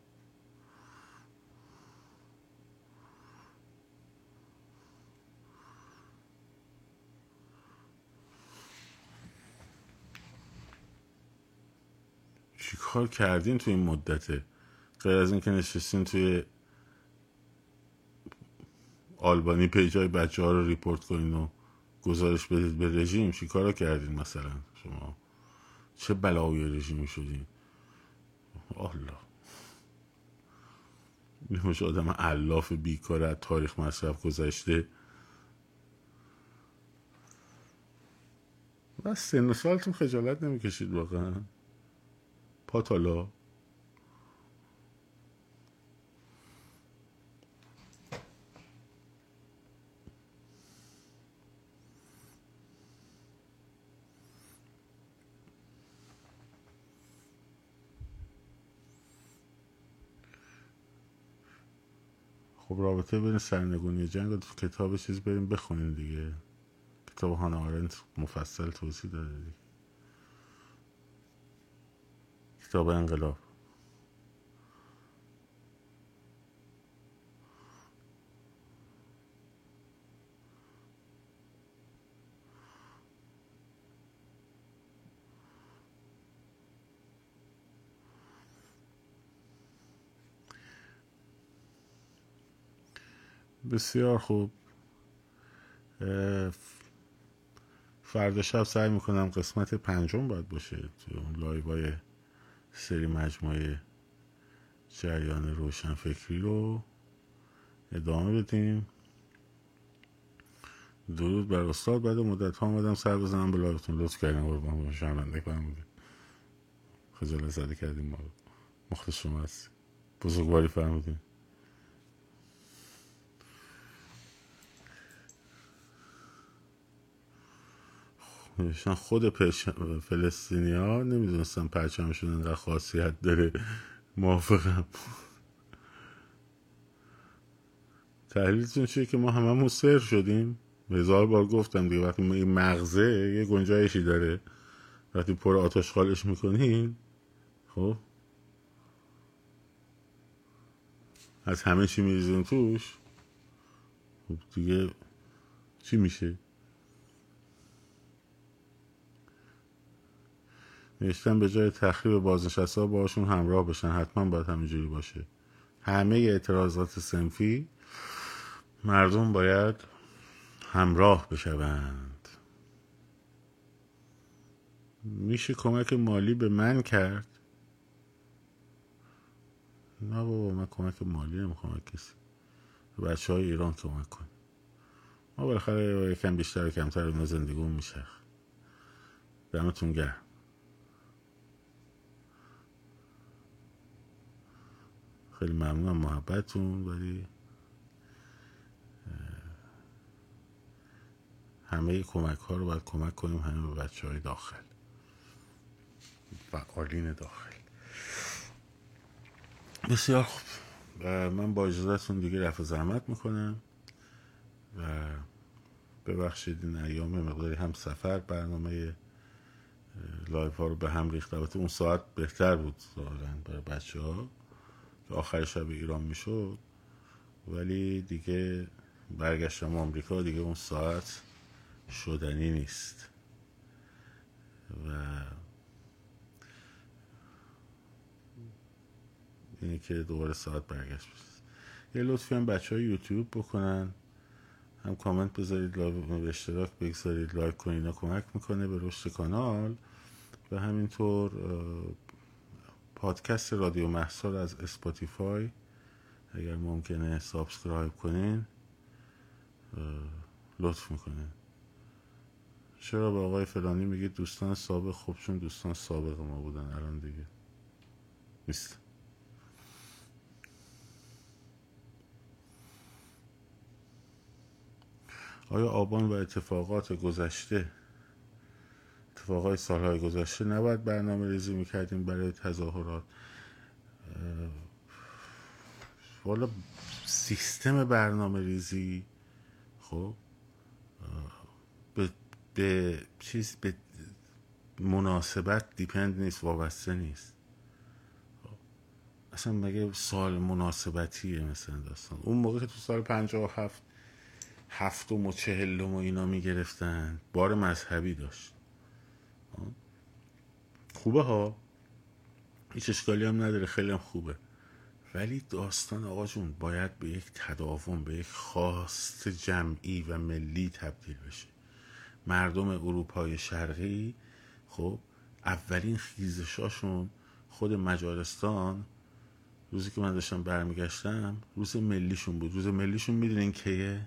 چی 12.59 12.77
کار 12.77 13.09
کردین 13.09 13.59
تو 13.59 13.71
این 13.71 13.83
مدته؟ 13.83 14.45
غیر 15.01 15.17
از 15.17 15.33
اینکه 15.33 15.51
نشستین 15.51 16.05
توی 16.05 16.45
آلبانی 19.19 19.67
پیجای 19.67 20.09
بچه 20.09 20.43
ها 20.43 20.53
رو 20.53 20.67
ریپورت 20.67 21.05
کنین 21.05 21.35
و 21.35 21.49
گزارش 22.03 22.47
بدید 22.47 22.79
به 22.79 22.89
رژیم 22.89 23.31
چی 23.31 23.47
کارا 23.47 23.73
کردین 23.73 24.13
مثلا 24.21 24.51
شما؟ 24.75 25.17
چه 25.97 26.15
بلایی 26.15 26.77
رژیمی 26.77 27.07
شدین؟ 27.07 27.47
الله 28.77 29.13
نمیشه 31.51 31.85
آدم 31.85 32.11
علاف 32.11 32.73
بیکار 32.73 33.23
از 33.23 33.37
تاریخ 33.41 33.79
مصرف 33.79 34.23
گذشته. 34.23 34.89
و 39.05 39.15
سن 39.15 39.45
و 39.45 39.55
سالتون 39.55 39.93
خجالت 39.93 40.43
نمی‌کشید 40.43 40.95
واقعا. 40.95 41.35
پاتالا. 42.67 43.29
خب 62.69 62.77
رابطه 62.79 63.21
بین 63.21 63.39
سرنگونی 63.39 64.09
جنگ 64.09 64.33
و 64.33 64.37
کتاب 64.37 64.97
چیز 64.97 65.21
بریم 65.21 65.49
بخونیم 65.49 65.95
دیگه. 65.95 66.35
کتاب 67.07 67.33
هانا 67.39 67.61
آرنت 67.61 68.03
مفصل 68.19 68.71
توضیح 68.71 69.11
داده 69.11 69.39
دیگه. 69.39 69.55
کتاب 72.69 72.89
انقلاب. 72.89 73.39
بسیار 93.69 94.19
خوب. 94.19 94.53
فردا 98.03 98.43
شب 98.43 98.63
سعی 98.63 98.91
می‌کنم 98.91 99.29
قسمت 99.29 99.75
پنجم 99.75 100.29
باید 100.29 100.49
باشه. 100.49 100.77
تو 100.77 101.19
اون 101.19 101.37
live 101.37 101.81
ای 101.81 101.93
سری 102.73 103.07
مجموعه 103.07 103.83
جریان 104.89 105.57
روشن 105.57 105.95
فکری 105.95 106.39
رو 106.39 106.83
ادامه 107.93 108.43
بدیم. 108.43 108.87
درود 111.17 111.49
بر 111.49 111.61
استاد. 111.61 112.03
بعد 112.03 112.19
مدت 112.19 112.57
ها 112.57 112.67
آمدم 112.67 112.95
سر 112.95 113.17
بزنم 113.17 113.51
به 113.51 113.59
live 113.59 113.82
تون 113.82 113.99
لطف 113.99 114.19
کردین 114.19 114.47
قربان 114.47 114.85
شرمنده 114.85 115.41
فرمودین 115.41 115.87
خجالت 117.13 117.49
زده 117.49 117.75
کردین 117.75 118.07
ما 118.07 118.19
مخلص 118.91 119.17
شما 119.17 119.41
هستی. 119.41 119.69
بزرگواری 120.23 120.69
فرمودیم 120.69 121.21
نوشتن 128.59 128.95
خود 128.95 129.29
فلسطینی 130.01 130.73
ها 130.73 131.03
نمی‌دونستم 131.03 131.69
پرچمشون 131.69 132.35
انقدر 132.35 132.55
خاصیت 132.55 133.21
داره. 133.21 133.53
موافقم. 134.17 134.85
تحلیلتون 138.31 138.87
چیه 138.87 139.07
که 139.07 139.17
ما 139.17 139.31
هممون 139.31 139.69
سر 139.69 139.99
شدیم؟ 139.99 140.59
هزار 140.91 141.27
بار 141.27 141.47
گفتم 141.47 141.89
دیگه 141.89 142.07
وقتی 142.07 142.23
این 142.23 142.53
مغزه 142.55 143.33
یه 143.35 143.45
گنجایشی 143.45 144.03
داره. 144.03 144.41
وقتی 145.15 145.35
پر 145.35 145.57
آتش 145.57 145.93
خالش 145.93 146.27
می‌کنین 146.27 146.97
خب؟ 147.69 147.97
از 151.45 151.63
همه 151.63 151.87
چی 151.87 152.03
میریزین 152.03 152.45
توش 152.45 152.95
خب 154.29 154.37
دیگه 154.55 154.91
چی 155.83 155.97
میشه؟ 155.97 156.39
نوشتن 161.01 161.39
به 161.39 161.49
جای 161.49 161.71
تخریب 161.71 162.19
بازنشسته 162.19 162.87
باشون 162.87 163.29
همراه 163.29 163.67
بشن. 163.67 163.91
حتما 163.91 164.25
باید 164.25 164.49
همینجوری 164.49 164.87
باشه. 164.87 165.27
همه 165.81 166.17
اعتراضات 166.17 166.99
سنفی 166.99 167.69
مردم 168.85 169.33
باید 169.33 169.77
همراه 170.73 171.29
بشوند. 171.29 172.29
میشه 175.05 175.55
کمک 175.55 175.93
مالی 175.93 176.35
به 176.35 176.49
من 176.49 176.83
کرد؟ 176.83 177.27
نه 180.03 180.25
بابا 180.25 180.51
من 180.55 180.67
کمک 180.67 181.03
مالی 181.03 181.37
نمی‌خوام 181.37 181.81
کسی. 181.93 182.13
به 182.97 183.09
بچه 183.09 183.33
های 183.33 183.45
ایران 183.45 183.75
کمک 183.75 184.09
کن 184.09 184.25
ما 185.39 185.47
بالاخره 185.47 186.13
یکم 186.13 186.37
بیشتر 186.37 186.67
و 186.67 186.71
کمتر 186.71 187.07
اینا 187.07 187.25
زندگیمون 187.25 187.73
میشه 187.73 188.05
دمتون 189.53 189.93
گرم. 189.93 190.28
خیلی 195.39 195.53
ممنونم 195.53 195.97
محبتتون 195.97 196.85
ولی 196.85 197.27
همه 201.67 202.03
کمک 202.03 202.39
ها 202.39 202.57
رو 202.57 202.65
باید 202.65 202.85
کمک 202.85 203.15
کنیم 203.15 203.39
همه 203.39 203.75
به 203.75 203.83
بچه 203.83 204.09
های 204.09 204.21
داخل. 204.21 204.57
فعالین 206.51 207.13
داخل. 207.13 207.51
بسیار 209.91 210.23
خوب. 210.23 210.43
و 211.05 211.31
من 211.31 211.55
با 211.55 211.67
اجازهتون 211.67 212.21
دیگه 212.21 212.41
رفع 212.43 212.63
زحمت 212.63 213.09
می‌کنم 213.09 213.57
و 214.79 214.83
ببخشید 216.07 216.65
این 216.65 216.77
ایام 216.77 217.21
مقداری 217.21 217.55
هم 217.55 217.73
سفر 217.73 218.19
برنامه 218.19 218.95
live 220.29 220.57
ها 220.57 220.67
رو 220.67 220.77
به 220.77 220.91
هم 220.91 221.11
ریخت. 221.11 221.35
البته 221.35 221.59
اون 221.59 221.69
ساعت 221.69 222.15
بهتر 222.15 222.57
بود 222.57 222.75
ظاهرا 222.97 223.27
برای 223.45 223.61
بچه 223.61 224.01
ها 224.01 224.29
آخر 225.11 225.45
شب 225.45 225.69
ایران 225.69 226.03
می‌شد. 226.03 226.59
ولی 227.49 228.03
دیگه 228.03 228.67
برگشتم 229.19 229.77
آمریکا 229.77 230.23
دیگه 230.23 230.41
اون 230.41 230.55
ساعت 230.55 231.23
شدنی 231.91 232.51
نیست. 232.51 233.09
و 234.87 234.91
اینه 239.63 239.79
که 239.79 239.95
دوباره 239.95 240.33
ساعت 240.33 240.67
برگشت. 240.67 241.09
یه 241.95 242.03
لطفی 242.03 242.35
هم 242.35 242.47
بچه 242.47 242.75
های 242.75 242.85
یوتیوب 242.85 243.29
بکنن. 243.31 243.95
هم 244.85 244.97
کامنت 244.97 245.33
بذارید 245.33 245.73
به 245.73 246.29
اشتراک 246.29 246.71
بگذارید 246.81 247.35
لایک 247.35 247.57
کنید 247.57 247.87
کمک 247.87 248.25
می‌کنه 248.35 248.67
به 248.67 248.79
رشد 248.83 249.13
کانال. 249.13 249.77
و 250.53 250.59
همینطور 250.59 251.31
پادکست 253.01 253.53
رادیو 253.53 253.89
محصار 253.89 254.37
از 254.37 254.55
Spotify. 254.55 255.51
اگر 256.33 256.57
ممکنه 256.57 257.19
subscribe 257.19 257.97
کنین 257.97 258.47
لطف 260.61 260.91
می‌کنین 260.91 261.29
چرا 262.81 263.11
به 263.11 263.19
آقای 263.19 263.45
فلانی 263.45 263.85
میگید 263.85 264.15
دوستان 264.15 264.55
سابق؟ 264.55 264.91
خب 264.91 265.17
چون 265.21 265.39
دوستان 265.39 265.75
سابق 265.75 266.21
ما 266.21 266.41
بودن 266.41 266.73
الان 266.73 266.99
دیگه 266.99 267.27
نیست. 268.49 268.79
آیا 275.51 275.69
آبان 275.69 276.05
و 276.05 276.13
اتفاقات 276.13 276.93
گذشته 276.93 277.71
اتفاقای 279.29 279.57
سالهای 279.57 279.99
گذشته 279.99 280.45
نباید 280.45 280.85
برنامه 280.85 281.29
ریزی 281.29 281.55
می‌کردیم 281.55 282.05
برای 282.05 282.33
تظاهرات. 282.33 283.03
والا 286.25 286.49
سیستم 287.07 287.85
برنامه 287.85 288.41
ریزی 288.41 289.05
خب 289.81 290.15
به, 291.95 292.11
به 292.55 293.01
چیز 293.19 293.57
به 293.61 293.75
مناسبت 294.81 295.77
دیپند 295.77 296.21
نیست 296.21 296.45
وابسته 296.45 296.95
نیست. 296.95 297.35
خب، 298.45 298.57
اصلا 299.33 299.53
مگه 299.53 299.93
سال 299.93 300.39
مناسبتیه 300.39 301.41
مثلا 301.41 301.77
داستان؟ 301.77 302.19
اون 302.23 302.37
موقع 302.39 302.61
که 302.61 302.67
تو 302.67 302.79
سال 302.79 303.01
پنجاه 303.03 303.45
و 303.45 303.49
هفت 303.63 303.83
هفتم 304.71 305.27
و 305.27 305.33
چهلم 305.33 305.95
و 305.95 305.97
اینا 305.97 306.27
می‌گرفتن 306.27 307.21
بار 307.33 307.55
مذهبی 307.55 308.15
داشت. 308.15 308.55
خوبه 310.95 311.23
ها؟ 311.23 311.57
هیچ 312.75 312.91
اشکالی 312.91 313.25
هم 313.25 313.43
نداره 313.43 313.67
خیلی 313.67 313.91
هم 313.91 313.99
خوبه. 313.99 314.37
ولی 315.15 315.43
داستان 315.51 316.05
آقا 316.05 316.27
جون 316.27 316.55
باید 316.61 316.99
به 316.99 317.09
یک 317.09 317.25
تداوم 317.35 318.05
به 318.05 318.15
یک 318.15 318.27
خواست 318.27 319.29
جمعی 319.29 320.03
و 320.03 320.19
ملی 320.19 320.71
تبدیل 320.71 321.17
بشه. 321.29 321.47
مردم 322.27 322.69
اروپای 322.69 323.39
شرقی 323.39 324.15
خب 324.69 324.99
اولین 325.45 325.97
خیزشاشون 325.97 327.11
خود 327.51 327.73
مجارستان 327.73 328.85
روزی 329.73 329.91
که 329.91 330.01
من 330.01 330.15
داشتم 330.15 330.43
برمیگشتم 330.43 331.37
روز 331.57 331.77
ملیشون 331.77 332.39
بود. 332.39 332.55
روز 332.55 332.67
ملیشون 332.67 333.15
می‌دونین 333.15 333.53
کیه؟ 333.53 334.07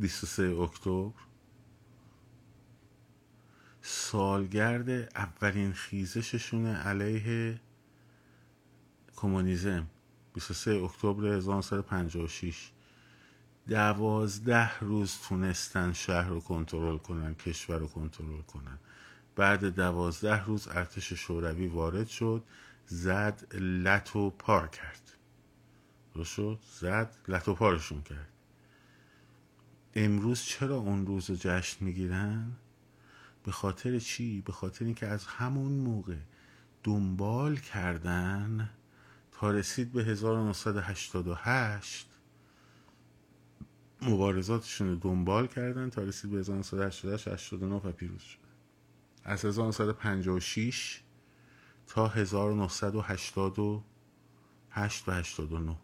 23 0.00 0.42
اکتبر. 0.42 1.12
سالگرد 3.82 4.90
اولین 5.16 5.72
خیزششون 5.72 6.66
علیه 6.66 7.60
کمونیسم 9.16 9.86
23 10.34 10.70
اکتبر 10.70 11.26
1956 11.26 12.70
دوازده 13.68 14.78
روز 14.78 15.18
تونستن 15.28 15.92
شهر 15.92 16.28
رو 16.28 16.40
کنترل 16.40 16.98
کنن 16.98 17.34
کشور 17.34 17.78
رو 17.78 17.86
کنترل 17.86 18.42
کنن. 18.42 18.78
بعد 19.36 19.64
دوازده 19.64 20.44
روز 20.44 20.68
ارتش 20.68 21.12
شوروی 21.12 21.66
وارد 21.66 22.08
شد 22.08 22.44
زد 22.86 23.54
لط 23.54 24.16
و 24.16 24.30
پار 24.30 24.68
کرد. 24.68 25.12
درست 26.14 26.34
شد؟ 26.34 26.58
زد 26.80 27.16
لط 27.28 27.48
و 27.48 27.54
پارشون 27.54 28.02
کرد. 28.02 28.39
امروز 29.94 30.42
چرا 30.42 30.76
اون 30.76 31.06
روز 31.06 31.30
رو 31.30 31.36
جشن 31.40 31.84
می‌گیرن؟ 31.84 32.52
به 33.44 33.52
خاطر 33.52 33.98
چی؟ 33.98 34.40
به 34.40 34.52
خاطر 34.52 34.84
اینکه 34.84 35.06
از 35.06 35.26
همون 35.26 35.72
موقع 35.72 36.16
دنبال 36.82 37.56
کردن 37.56 38.70
تا 39.32 39.50
رسید 39.50 39.92
به 39.92 40.04
1988 40.04 42.06
مبارزاتشون 44.02 44.88
رو 44.88 44.96
دنبال 44.96 45.46
کردن 45.46 45.90
تا 45.90 46.02
رسید 46.02 46.30
به 46.30 46.38
1988 46.38 47.28
89 47.28 47.74
و 47.74 47.92
پیروز 47.92 48.22
شد. 48.22 48.38
از 49.24 49.44
1956 49.44 51.00
تا 51.86 52.08
1988 52.08 55.08
و 55.08 55.12
89 55.12 55.76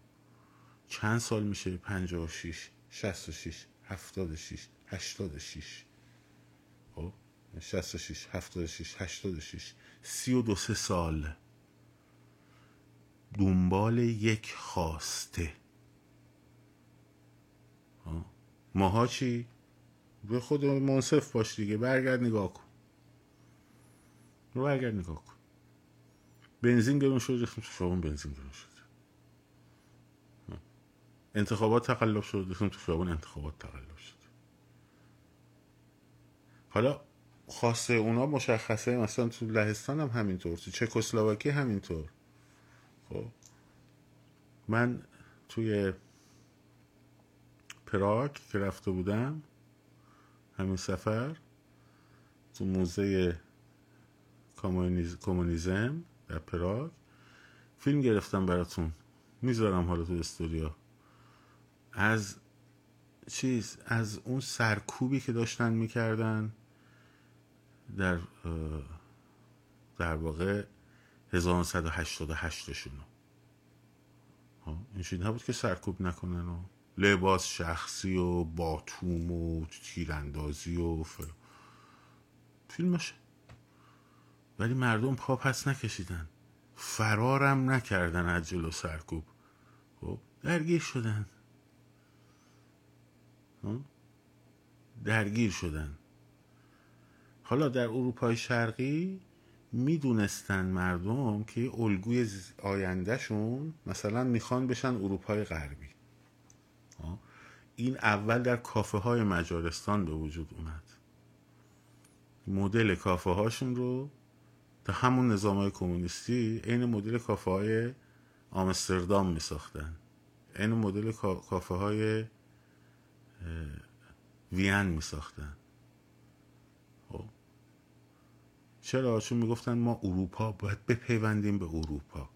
چند 0.89 1.19
سال 1.19 1.43
میشه؟ 1.43 1.77
56 1.77 2.71
66 2.91 3.67
76 3.89 4.69
86 4.87 5.85
خب 6.95 7.13
66 7.61 8.27
76 8.33 8.97
86 9.03 9.75
32 10.03 10.57
سه 10.57 10.75
سال. 10.75 11.37
دنبال 13.39 13.99
یک 13.99 14.55
خواسته. 14.55 15.53
ماها 18.75 19.07
چی؟ 19.07 19.47
به 20.25 20.41
خود 20.41 20.65
منصف 20.65 21.33
باش 21.33 21.57
دیگه. 21.57 21.77
برگرد 21.77 22.23
نگاه 22.23 22.53
کن. 22.53 22.65
برگرد 24.55 24.95
نگاه 24.95 25.25
کن. 25.25 25.35
بنزین 26.63 26.99
گرون 26.99 27.19
شد 27.19 27.45
خیابون 27.45 28.01
بنزین 28.01 28.33
گرون 28.33 28.53
شد. 28.53 28.76
انتخابات 31.37 31.87
تقلب 31.87 32.23
شد. 32.23 32.45
ریختیم 32.49 32.69
تو 32.69 32.79
خیابون 32.79 33.09
انتخابات 33.09 33.59
تقلب 33.59 33.97
شد. 33.97 34.17
حالا 36.69 37.01
خواسته 37.47 37.95
اونا 37.95 38.27
مشخصه 38.27 38.97
مثلا 38.97 39.29
تو 39.29 39.47
لهستان 39.47 40.01
هم 40.01 40.09
همینطور 40.09 40.57
تو 40.57 40.71
چکسلواکی 40.71 41.51
همینطور. 41.51 42.05
خب. 43.09 43.25
من 44.69 45.03
توی 45.49 45.93
پراگ 47.87 48.33
که 48.33 48.59
رفته 48.59 48.91
بودم 48.91 49.43
همین 50.59 50.77
سفر 50.77 51.37
تو 52.55 52.65
موزه 52.65 53.41
کمونیزم 55.21 56.05
در 56.29 56.39
پراگ 56.39 56.91
فیلم 57.79 58.01
گرفتم 58.01 58.47
براتون. 58.47 58.93
می‌ذارم 59.43 59.85
حالا 59.89 60.05
تو 60.05 60.13
استوریا 60.13 60.77
از 61.97 62.37
چیز 63.27 63.79
از 63.87 64.19
اون 64.25 64.41
سرکوبی 64.41 65.21
که 65.21 65.33
داشتن 65.33 65.73
می‌کردن 65.73 66.53
در 67.97 68.19
در 69.99 70.15
واقع 70.15 70.65
1988 71.33 72.73
شونو 72.73 73.03
این 74.95 75.23
نبود 75.23 75.45
که 75.45 75.53
سرکوب 75.53 76.03
نکنن 76.03 76.49
و 76.49 76.59
لباس 76.99 77.47
شخصی 77.47 78.17
و 78.17 78.45
باتوم 78.45 79.31
و 79.31 79.67
تیراندازی 79.67 80.77
و 80.77 81.03
فلان. 81.03 81.31
فیلمشه 82.69 83.15
ولی 84.59 84.75
مردم 84.75 85.15
پا 85.15 85.37
پس 85.37 85.69
نکشیدن. 85.69 86.29
فرارم 86.77 87.71
نکردن 87.71 88.27
از 88.27 88.49
جلو 88.49 88.71
سرکوب. 88.71 89.25
خب 90.01 90.19
درگیر 90.43 90.81
شدن. 90.81 91.27
درگیر 95.05 95.51
شدن. 95.51 95.99
حالا 97.43 97.69
در 97.69 97.85
اروپای 97.85 98.37
شرقی 98.37 99.21
می‌دونستن 99.73 100.67
مردم 100.67 101.45
که 101.45 101.71
الگوی 101.79 102.31
آیندهشون 102.63 103.75
مثلا 103.87 104.25
می‌خوان 104.25 104.67
بشن 104.67 104.95
اروپای 104.95 105.45
غربی. 105.45 105.89
این 107.77 107.97
اول 107.97 108.43
در 108.43 108.57
کافه 108.57 108.99
های 108.99 109.23
مجارستان 109.23 110.05
به 110.05 110.13
وجود 110.13 110.55
اومد. 110.57 110.83
مدل 112.47 112.95
کافه 112.95 113.31
هاشون 113.31 113.77
رو 113.77 114.11
تا 114.85 114.93
همون 114.93 115.33
نظام 115.33 115.57
های 115.57 115.71
کمونیستی 115.71 116.61
عین 116.65 116.85
مدل 116.85 117.19
کافه 117.19 117.51
های 117.51 117.93
آمستردام 118.51 119.33
می 119.33 119.41
ساختن 119.41 119.97
عین 120.57 120.71
مدل 120.73 121.13
کافه 121.51 121.75
های 121.75 122.25
وین 124.53 124.83
می 124.83 125.01
ساختن 125.01 125.57
خب. 127.09 127.25
چرا 128.81 129.21
چون 129.21 129.39
می‌گفتن 129.39 129.79
ما 129.79 130.01
اروپا 130.03 130.53
باید 130.53 130.87
بپیوندیم 130.87 131.59
به 131.59 131.65
اروپا؟ 131.65 132.31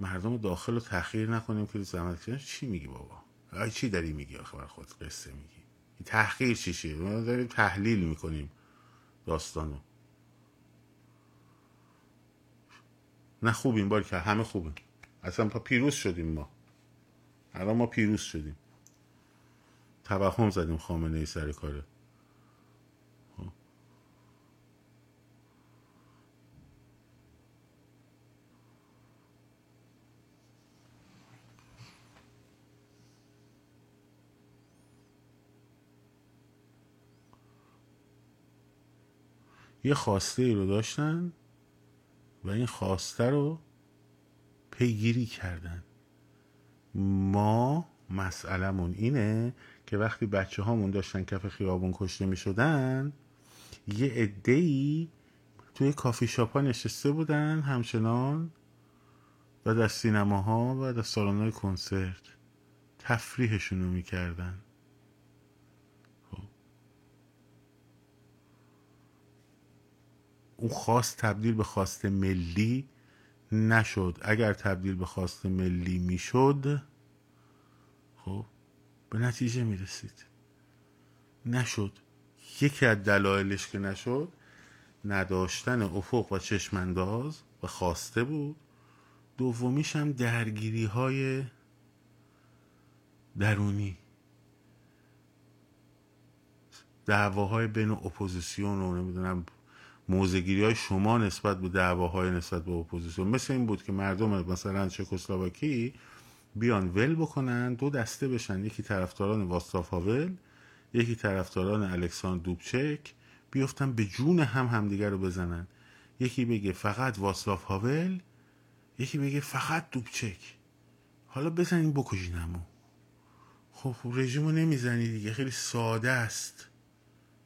مردم 0.00 0.36
داخل 0.36 0.74
رو 0.74 0.80
تحقیر 0.80 1.30
نکنیم 1.30 1.66
که 1.66 1.82
زحمت 1.82 2.38
چی 2.38 2.66
میگی 2.66 2.86
بابا؟ 2.86 3.22
آی 3.52 3.70
چی 3.70 3.88
داری 3.88 4.12
میگی 4.12 4.36
آخه 4.36 4.56
بر 4.56 4.66
خود 4.66 4.86
قصه 4.98 5.32
میگی؟ 5.32 5.62
تحقیر 6.04 6.56
چیشه 6.56 6.94
ما 6.94 7.20
داریم 7.20 7.46
تحلیل 7.46 8.04
می‌کنیم 8.08 8.50
داستانو. 9.26 9.78
نه 13.42 13.52
خوبیم 13.52 13.88
باری 13.88 14.04
که 14.04 14.18
همه 14.18 14.44
خوبیم. 14.44 14.74
اصلا 15.22 15.48
پا 15.48 15.58
پیروز 15.58 15.94
شدیم 15.94 16.32
ما. 16.32 16.50
الان 17.54 17.76
ما 17.76 17.86
پیروز 17.86 18.20
شدیم. 18.20 18.56
توهم 20.08 20.50
زدیم 20.50 20.76
خامنه 20.76 21.18
ای 21.18 21.26
سر 21.26 21.52
کاره 21.52 21.84
یه 39.84 39.94
خواسته 39.94 40.42
ای 40.42 40.54
رو 40.54 40.66
داشتن 40.66 41.32
و 42.44 42.50
این 42.50 42.66
خواسته 42.66 43.30
رو 43.30 43.58
پیگیری 44.70 45.26
کردن. 45.26 45.84
ما 47.32 47.88
مسئلهمون 48.10 48.94
اینه 48.94 49.54
که 49.88 49.96
وقتی 49.96 50.26
بچه 50.26 50.62
هامون 50.62 50.90
داشتن 50.90 51.24
کف 51.24 51.48
خیابون 51.48 51.94
کشته 51.94 52.26
می 52.26 52.36
شدن 52.36 53.12
یه 53.86 54.12
عده 54.12 55.08
توی 55.74 55.92
کافی 55.92 56.26
شاپ 56.26 56.52
ها 56.52 56.60
نشسته 56.60 57.10
بودن 57.10 57.60
همچنان 57.60 58.50
و 59.66 59.74
در 59.74 59.88
سینماها 59.88 60.76
و 60.80 60.92
در 60.92 61.02
سالن 61.02 61.38
های 61.38 61.52
کنسرت. 61.52 62.22
تفریحشون 62.98 63.82
رو 63.82 63.90
می‌کردن. 63.90 64.58
خب. 66.30 66.42
اون 70.56 70.70
خواست 70.70 71.18
تبدیل 71.18 71.54
به 71.54 71.64
خواست 71.64 72.04
ملی 72.04 72.88
نشد. 73.52 74.18
اگر 74.22 74.52
تبدیل 74.52 74.94
به 74.94 75.06
خواست 75.06 75.46
ملی 75.46 75.98
می‌شد 75.98 76.82
به 79.10 79.18
نتیجه 79.18 79.64
می‌رسید. 79.64 80.24
نشد. 81.46 81.92
یکی 82.60 82.86
از 82.86 83.04
دلایلش 83.04 83.68
که 83.68 83.78
نشد 83.78 84.28
نداشتن 85.04 85.82
افق 85.82 86.32
و 86.32 86.38
چشمانداز 86.38 87.38
و 87.62 87.66
خواسته 87.66 88.24
بود. 88.24 88.56
دومیش 89.38 89.96
هم 89.96 90.12
درگیری 90.12 90.84
های 90.84 91.44
درونی. 93.38 93.98
دعواهای 97.06 97.66
بین 97.66 97.90
اپوزیسیون 97.90 98.78
و 98.78 99.02
نمی‌دونم 99.02 99.46
موضع‌گیری 100.08 100.64
های 100.64 100.74
شما 100.74 101.18
نسبت 101.18 101.60
به 101.60 101.68
دعواهای 101.68 102.30
نسبت 102.30 102.64
به 102.64 102.72
اپوزیسیون. 102.72 103.28
مثل 103.28 103.52
این 103.52 103.66
بود 103.66 103.82
که 103.82 103.92
مردم 103.92 104.50
مثلا 104.52 104.88
چکسلواکی 104.88 105.94
بیان 106.58 106.88
ول 106.88 107.14
بکنن 107.14 107.74
دو 107.74 107.90
دسته 107.90 108.28
بشن 108.28 108.64
یکی 108.64 108.82
طرفداران 108.82 109.42
واسلاف 109.42 109.88
هاول 109.88 110.36
یکی 110.94 111.14
طرفداران 111.14 111.82
الکساندر 111.82 112.44
دوبچک 112.44 113.14
بیفتن 113.50 113.92
به 113.92 114.04
جون 114.04 114.40
هم 114.40 114.66
همدیگر 114.66 115.10
رو 115.10 115.18
بزنن. 115.18 115.66
یکی 116.20 116.44
بگه 116.44 116.72
فقط 116.72 117.18
واسلاف 117.18 117.64
هاول 117.64 118.18
یکی 118.98 119.18
بگه 119.18 119.40
فقط 119.40 119.90
دوبچک. 119.90 120.56
حالا 121.26 121.50
بزنین 121.50 121.92
بکشینمو 121.92 122.58
خب 123.72 123.96
رژیم 124.04 124.42
رو 124.44 124.52
نمی‌زنی 124.52 125.08
دیگه 125.08 125.32
خیلی 125.32 125.50
ساده 125.50 126.10
است. 126.10 126.68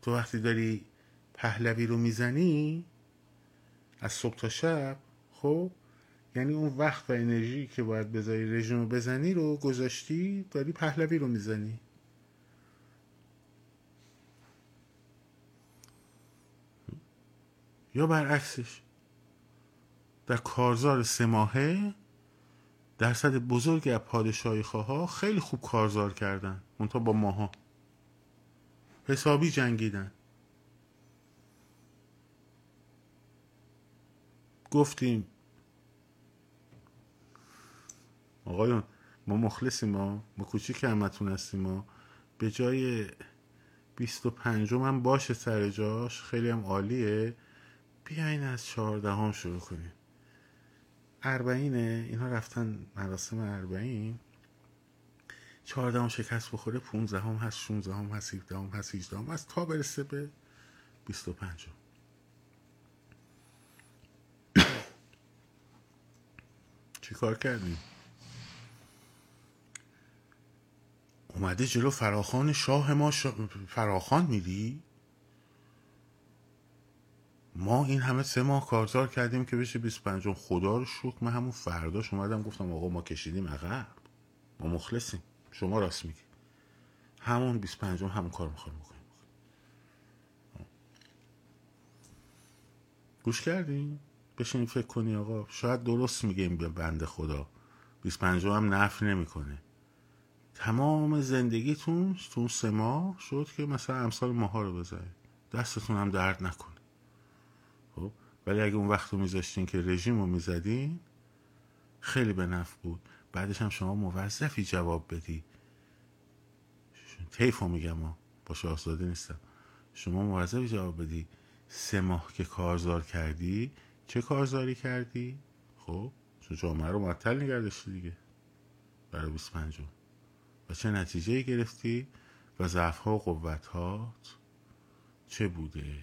تو 0.03 0.15
وقتی 0.15 0.41
داری 0.41 0.85
پهلوی 1.35 1.87
رو 1.87 1.97
می‌زنی 1.97 2.85
از 4.01 4.13
صبح 4.13 4.37
تا 4.37 4.49
شب 4.49 4.97
خب 5.33 5.71
یعنی 6.37 6.53
اون 6.53 6.77
وقت 6.77 7.11
و 7.11 7.13
انرژی 7.13 7.67
که 7.67 7.83
باید 7.83 8.13
بذاری 8.13 8.59
رژیم 8.59 8.81
رو 8.81 8.87
بزنی 8.87 9.35
رو 9.35 9.57
گذاشتی 9.57 10.45
داری 10.51 10.73
پهلوی 10.73 11.19
رو 11.19 11.29
می‌زنی. 11.29 11.81
یا 17.95 18.07
برعکسش 18.07 18.81
در 20.27 20.37
کارزار 20.37 21.03
سه 21.03 21.27
ماهه 21.27 21.95
درصد 22.99 23.35
بزرگی 23.35 23.91
از 23.91 24.01
پادشاهی 24.01 24.65
خیلی 25.21 25.41
خوب 25.41 25.61
کارزار 25.61 26.13
کردن 26.13 26.63
منتها 26.79 26.99
با 26.99 27.13
ماها. 27.13 27.51
حسابی 29.09 29.51
جنگیدن. 29.51 30.13
گفتیم 34.71 35.27
آقایون 38.53 38.83
ما 39.27 39.37
مخلصیم 39.37 39.89
ما 39.89 40.25
ما 40.39 40.45
کوچیک 40.45 40.85
همتون 40.85 41.29
هستیم 41.29 41.61
ما 41.61 41.87
به 42.39 42.51
جای 42.51 43.11
بیست 43.97 44.27
و 44.27 44.31
پنجم 44.31 44.83
هم 44.83 45.03
باشه 45.03 45.35
سر 45.35 45.69
جاش 45.69 46.23
خیلی 46.23 46.51
هم 46.51 46.65
عالیه. 46.65 47.37
بیاین 48.05 48.43
از 48.43 48.67
چهاردهم 48.67 49.33
شروع 49.33 49.61
کنیم. 49.61 49.93
اربعینه 51.23 52.07
اینا 52.11 52.29
رفتن 52.29 52.87
مراسم 52.97 53.39
اربعین. 53.39 54.19
چهاردهم 55.65 56.09
شکست 56.09 56.53
بخوره 56.53 56.79
پونزدهم 56.79 57.37
هست 57.37 57.59
شونزدهم 57.59 58.07
هست 58.07 58.35
هیچ 58.35 58.43
هست 58.73 58.95
هیچدهم 58.95 59.27
هست 59.27 59.49
تا 59.49 59.65
برسه 59.65 60.03
به 60.03 60.29
بیست 61.07 61.29
و 61.29 61.33
پنجم. 61.33 61.73
چی 67.01 67.15
کار 67.15 67.39
کردیم؟ 67.39 67.79
اومده 71.43 71.67
جلو 71.67 71.91
فراخان 71.91 72.53
شاه 72.53 72.95
ما 72.95 73.11
شا... 73.11 73.33
فراخان 73.69 74.27
میدی؟ 74.27 74.83
ما 77.57 77.85
این 77.85 78.01
همه 78.01 78.23
سه 78.23 78.43
ماه 78.43 78.67
کارزار 78.67 79.09
کردیم 79.09 79.45
که 79.45 79.57
بشه 79.57 79.79
25 79.79 80.29
خدا 80.33 80.79
رو 80.79 80.85
شکر 80.85 81.17
من 81.21 81.33
همون 81.33 81.51
فرداش 81.51 82.15
اومدم 82.15 82.43
گفتم 82.43 82.73
آقا 82.73 82.89
ما 82.89 83.03
کشیدیم 83.03 83.49
عقب. 83.49 83.87
ما 84.61 84.69
مخلصیم. 84.69 85.23
شما 85.51 85.81
راست 85.81 86.05
میگی. 86.05 86.21
همون 87.21 87.59
25 87.59 88.03
همون 88.05 88.31
کار 88.31 88.49
می‌خوایم 88.49 88.79
بکنیم. 88.79 89.03
گوش 93.23 93.43
کردیم 93.43 94.01
بشین 94.39 94.67
فکر 94.67 94.87
کنی 94.87 95.17
آقا. 95.17 95.47
شاید 95.49 95.85
درست 95.85 96.25
میگه 96.25 96.43
این 96.43 96.57
بنده 96.57 97.07
خدا. 97.07 97.47
25 98.03 98.47
هم 98.47 98.75
نفع 98.75 99.07
نمی‌کنه. 99.07 99.59
تمام 100.55 101.21
زندگیتون 101.21 102.17
تو 102.31 102.49
سه 102.49 102.71
ماه 102.71 103.17
شد 103.21 103.49
که 103.57 103.67
مثلا 103.67 103.97
امثال 103.97 104.33
ماها 104.33 104.63
رو 104.63 104.79
بزنید 104.79 105.23
دستتون 105.53 105.97
هم 105.97 106.11
درد 106.11 106.45
نکنه. 106.45 106.75
خب؟ 107.97 108.13
ولی 108.47 108.61
اگه 108.61 108.75
اون 108.75 108.89
وقت 108.89 109.13
رو 109.13 109.19
میذاشتین 109.19 109.67
که 109.67 109.81
رژیم 109.81 110.21
رو 110.21 110.27
می‌زدین 110.27 111.01
خیلی 112.01 112.33
به 112.33 112.47
نفع 112.47 112.77
بود. 112.83 113.01
بعدش 113.33 113.63
هم 113.63 113.69
شما 113.69 113.95
موظفی 113.95 114.65
جواب 114.65 115.15
بدی. 115.15 115.45
تیف 117.31 117.59
رو 117.59 117.69
میگم 117.69 117.93
ما 117.93 118.19
با 118.47 118.55
شاهزاده 118.55 119.05
نیستم. 119.05 119.41
شما 119.95 120.23
موظفی 120.23 120.69
جواب 120.69 121.03
بدی. 121.03 121.27
سه 121.69 122.01
ماه 122.01 122.33
که 122.35 122.45
کارزار 122.45 123.03
کردی 123.03 123.73
چه 124.07 124.23
کارزاری 124.23 124.75
کردی؟ 124.75 125.39
خب؟ 125.79 126.13
چون 126.41 126.57
جامعه 126.57 126.91
رو 126.91 126.99
معطل 126.99 127.43
نگردشتی 127.43 127.93
دیگه. 127.93 128.13
برای 129.11 129.31
25 129.31 129.81
چه 130.75 130.91
نتیجه 130.91 131.43
گرفتی 131.43 132.07
و 132.61 132.69
ضعف 132.69 132.99
ها 132.99 133.15
و 133.15 133.19
قوت 133.19 133.67
هات 133.67 134.37
چه 135.29 135.49
بوده؟ 135.49 135.99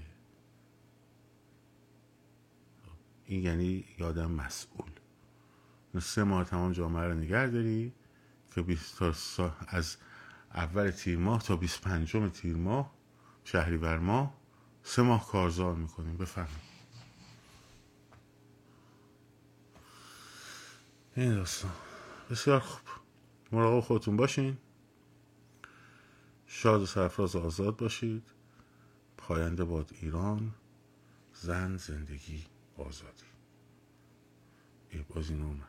این 3.26 3.44
یعنی 3.44 3.86
یادم 3.98 4.32
مسئول. 4.32 4.90
سه 6.00 6.24
ماه 6.24 6.44
تمام 6.44 6.72
جامعه 6.72 7.04
رو 7.04 7.14
نگر 7.14 7.48
داری 7.48 7.94
که 8.56 8.78
تا 8.98 9.14
از 9.68 9.98
اول 10.54 10.92
تیر 10.92 11.18
ماه 11.18 11.44
تا 11.44 11.56
25 11.56 12.16
تیر 12.34 12.56
ماه 12.56 12.94
شهری 13.44 13.78
بر 13.78 13.98
ماه 13.98 14.34
سه 14.84 15.02
ماه 15.02 15.28
کارزار 15.28 15.76
می‌کنیم. 15.76 16.18
بفهمیم 16.18 16.60
این 21.16 21.36
داستان. 21.36 21.72
بسیار 22.30 22.60
خوب. 22.60 22.99
مراقب 23.52 23.80
خودتون 23.80 24.18
باشین. 24.18 24.58
شاد 26.46 26.82
و 26.82 26.86
سرفراز 26.86 27.36
آزاد 27.36 27.78
باشید. 27.78 28.24
پاینده 29.18 29.64
باد 29.64 29.92
ایران 30.02 30.56
زن 31.34 31.78
زندگی 31.78 32.46
آزادی. 32.78 33.30
باز 35.10 35.30
این 35.30 35.64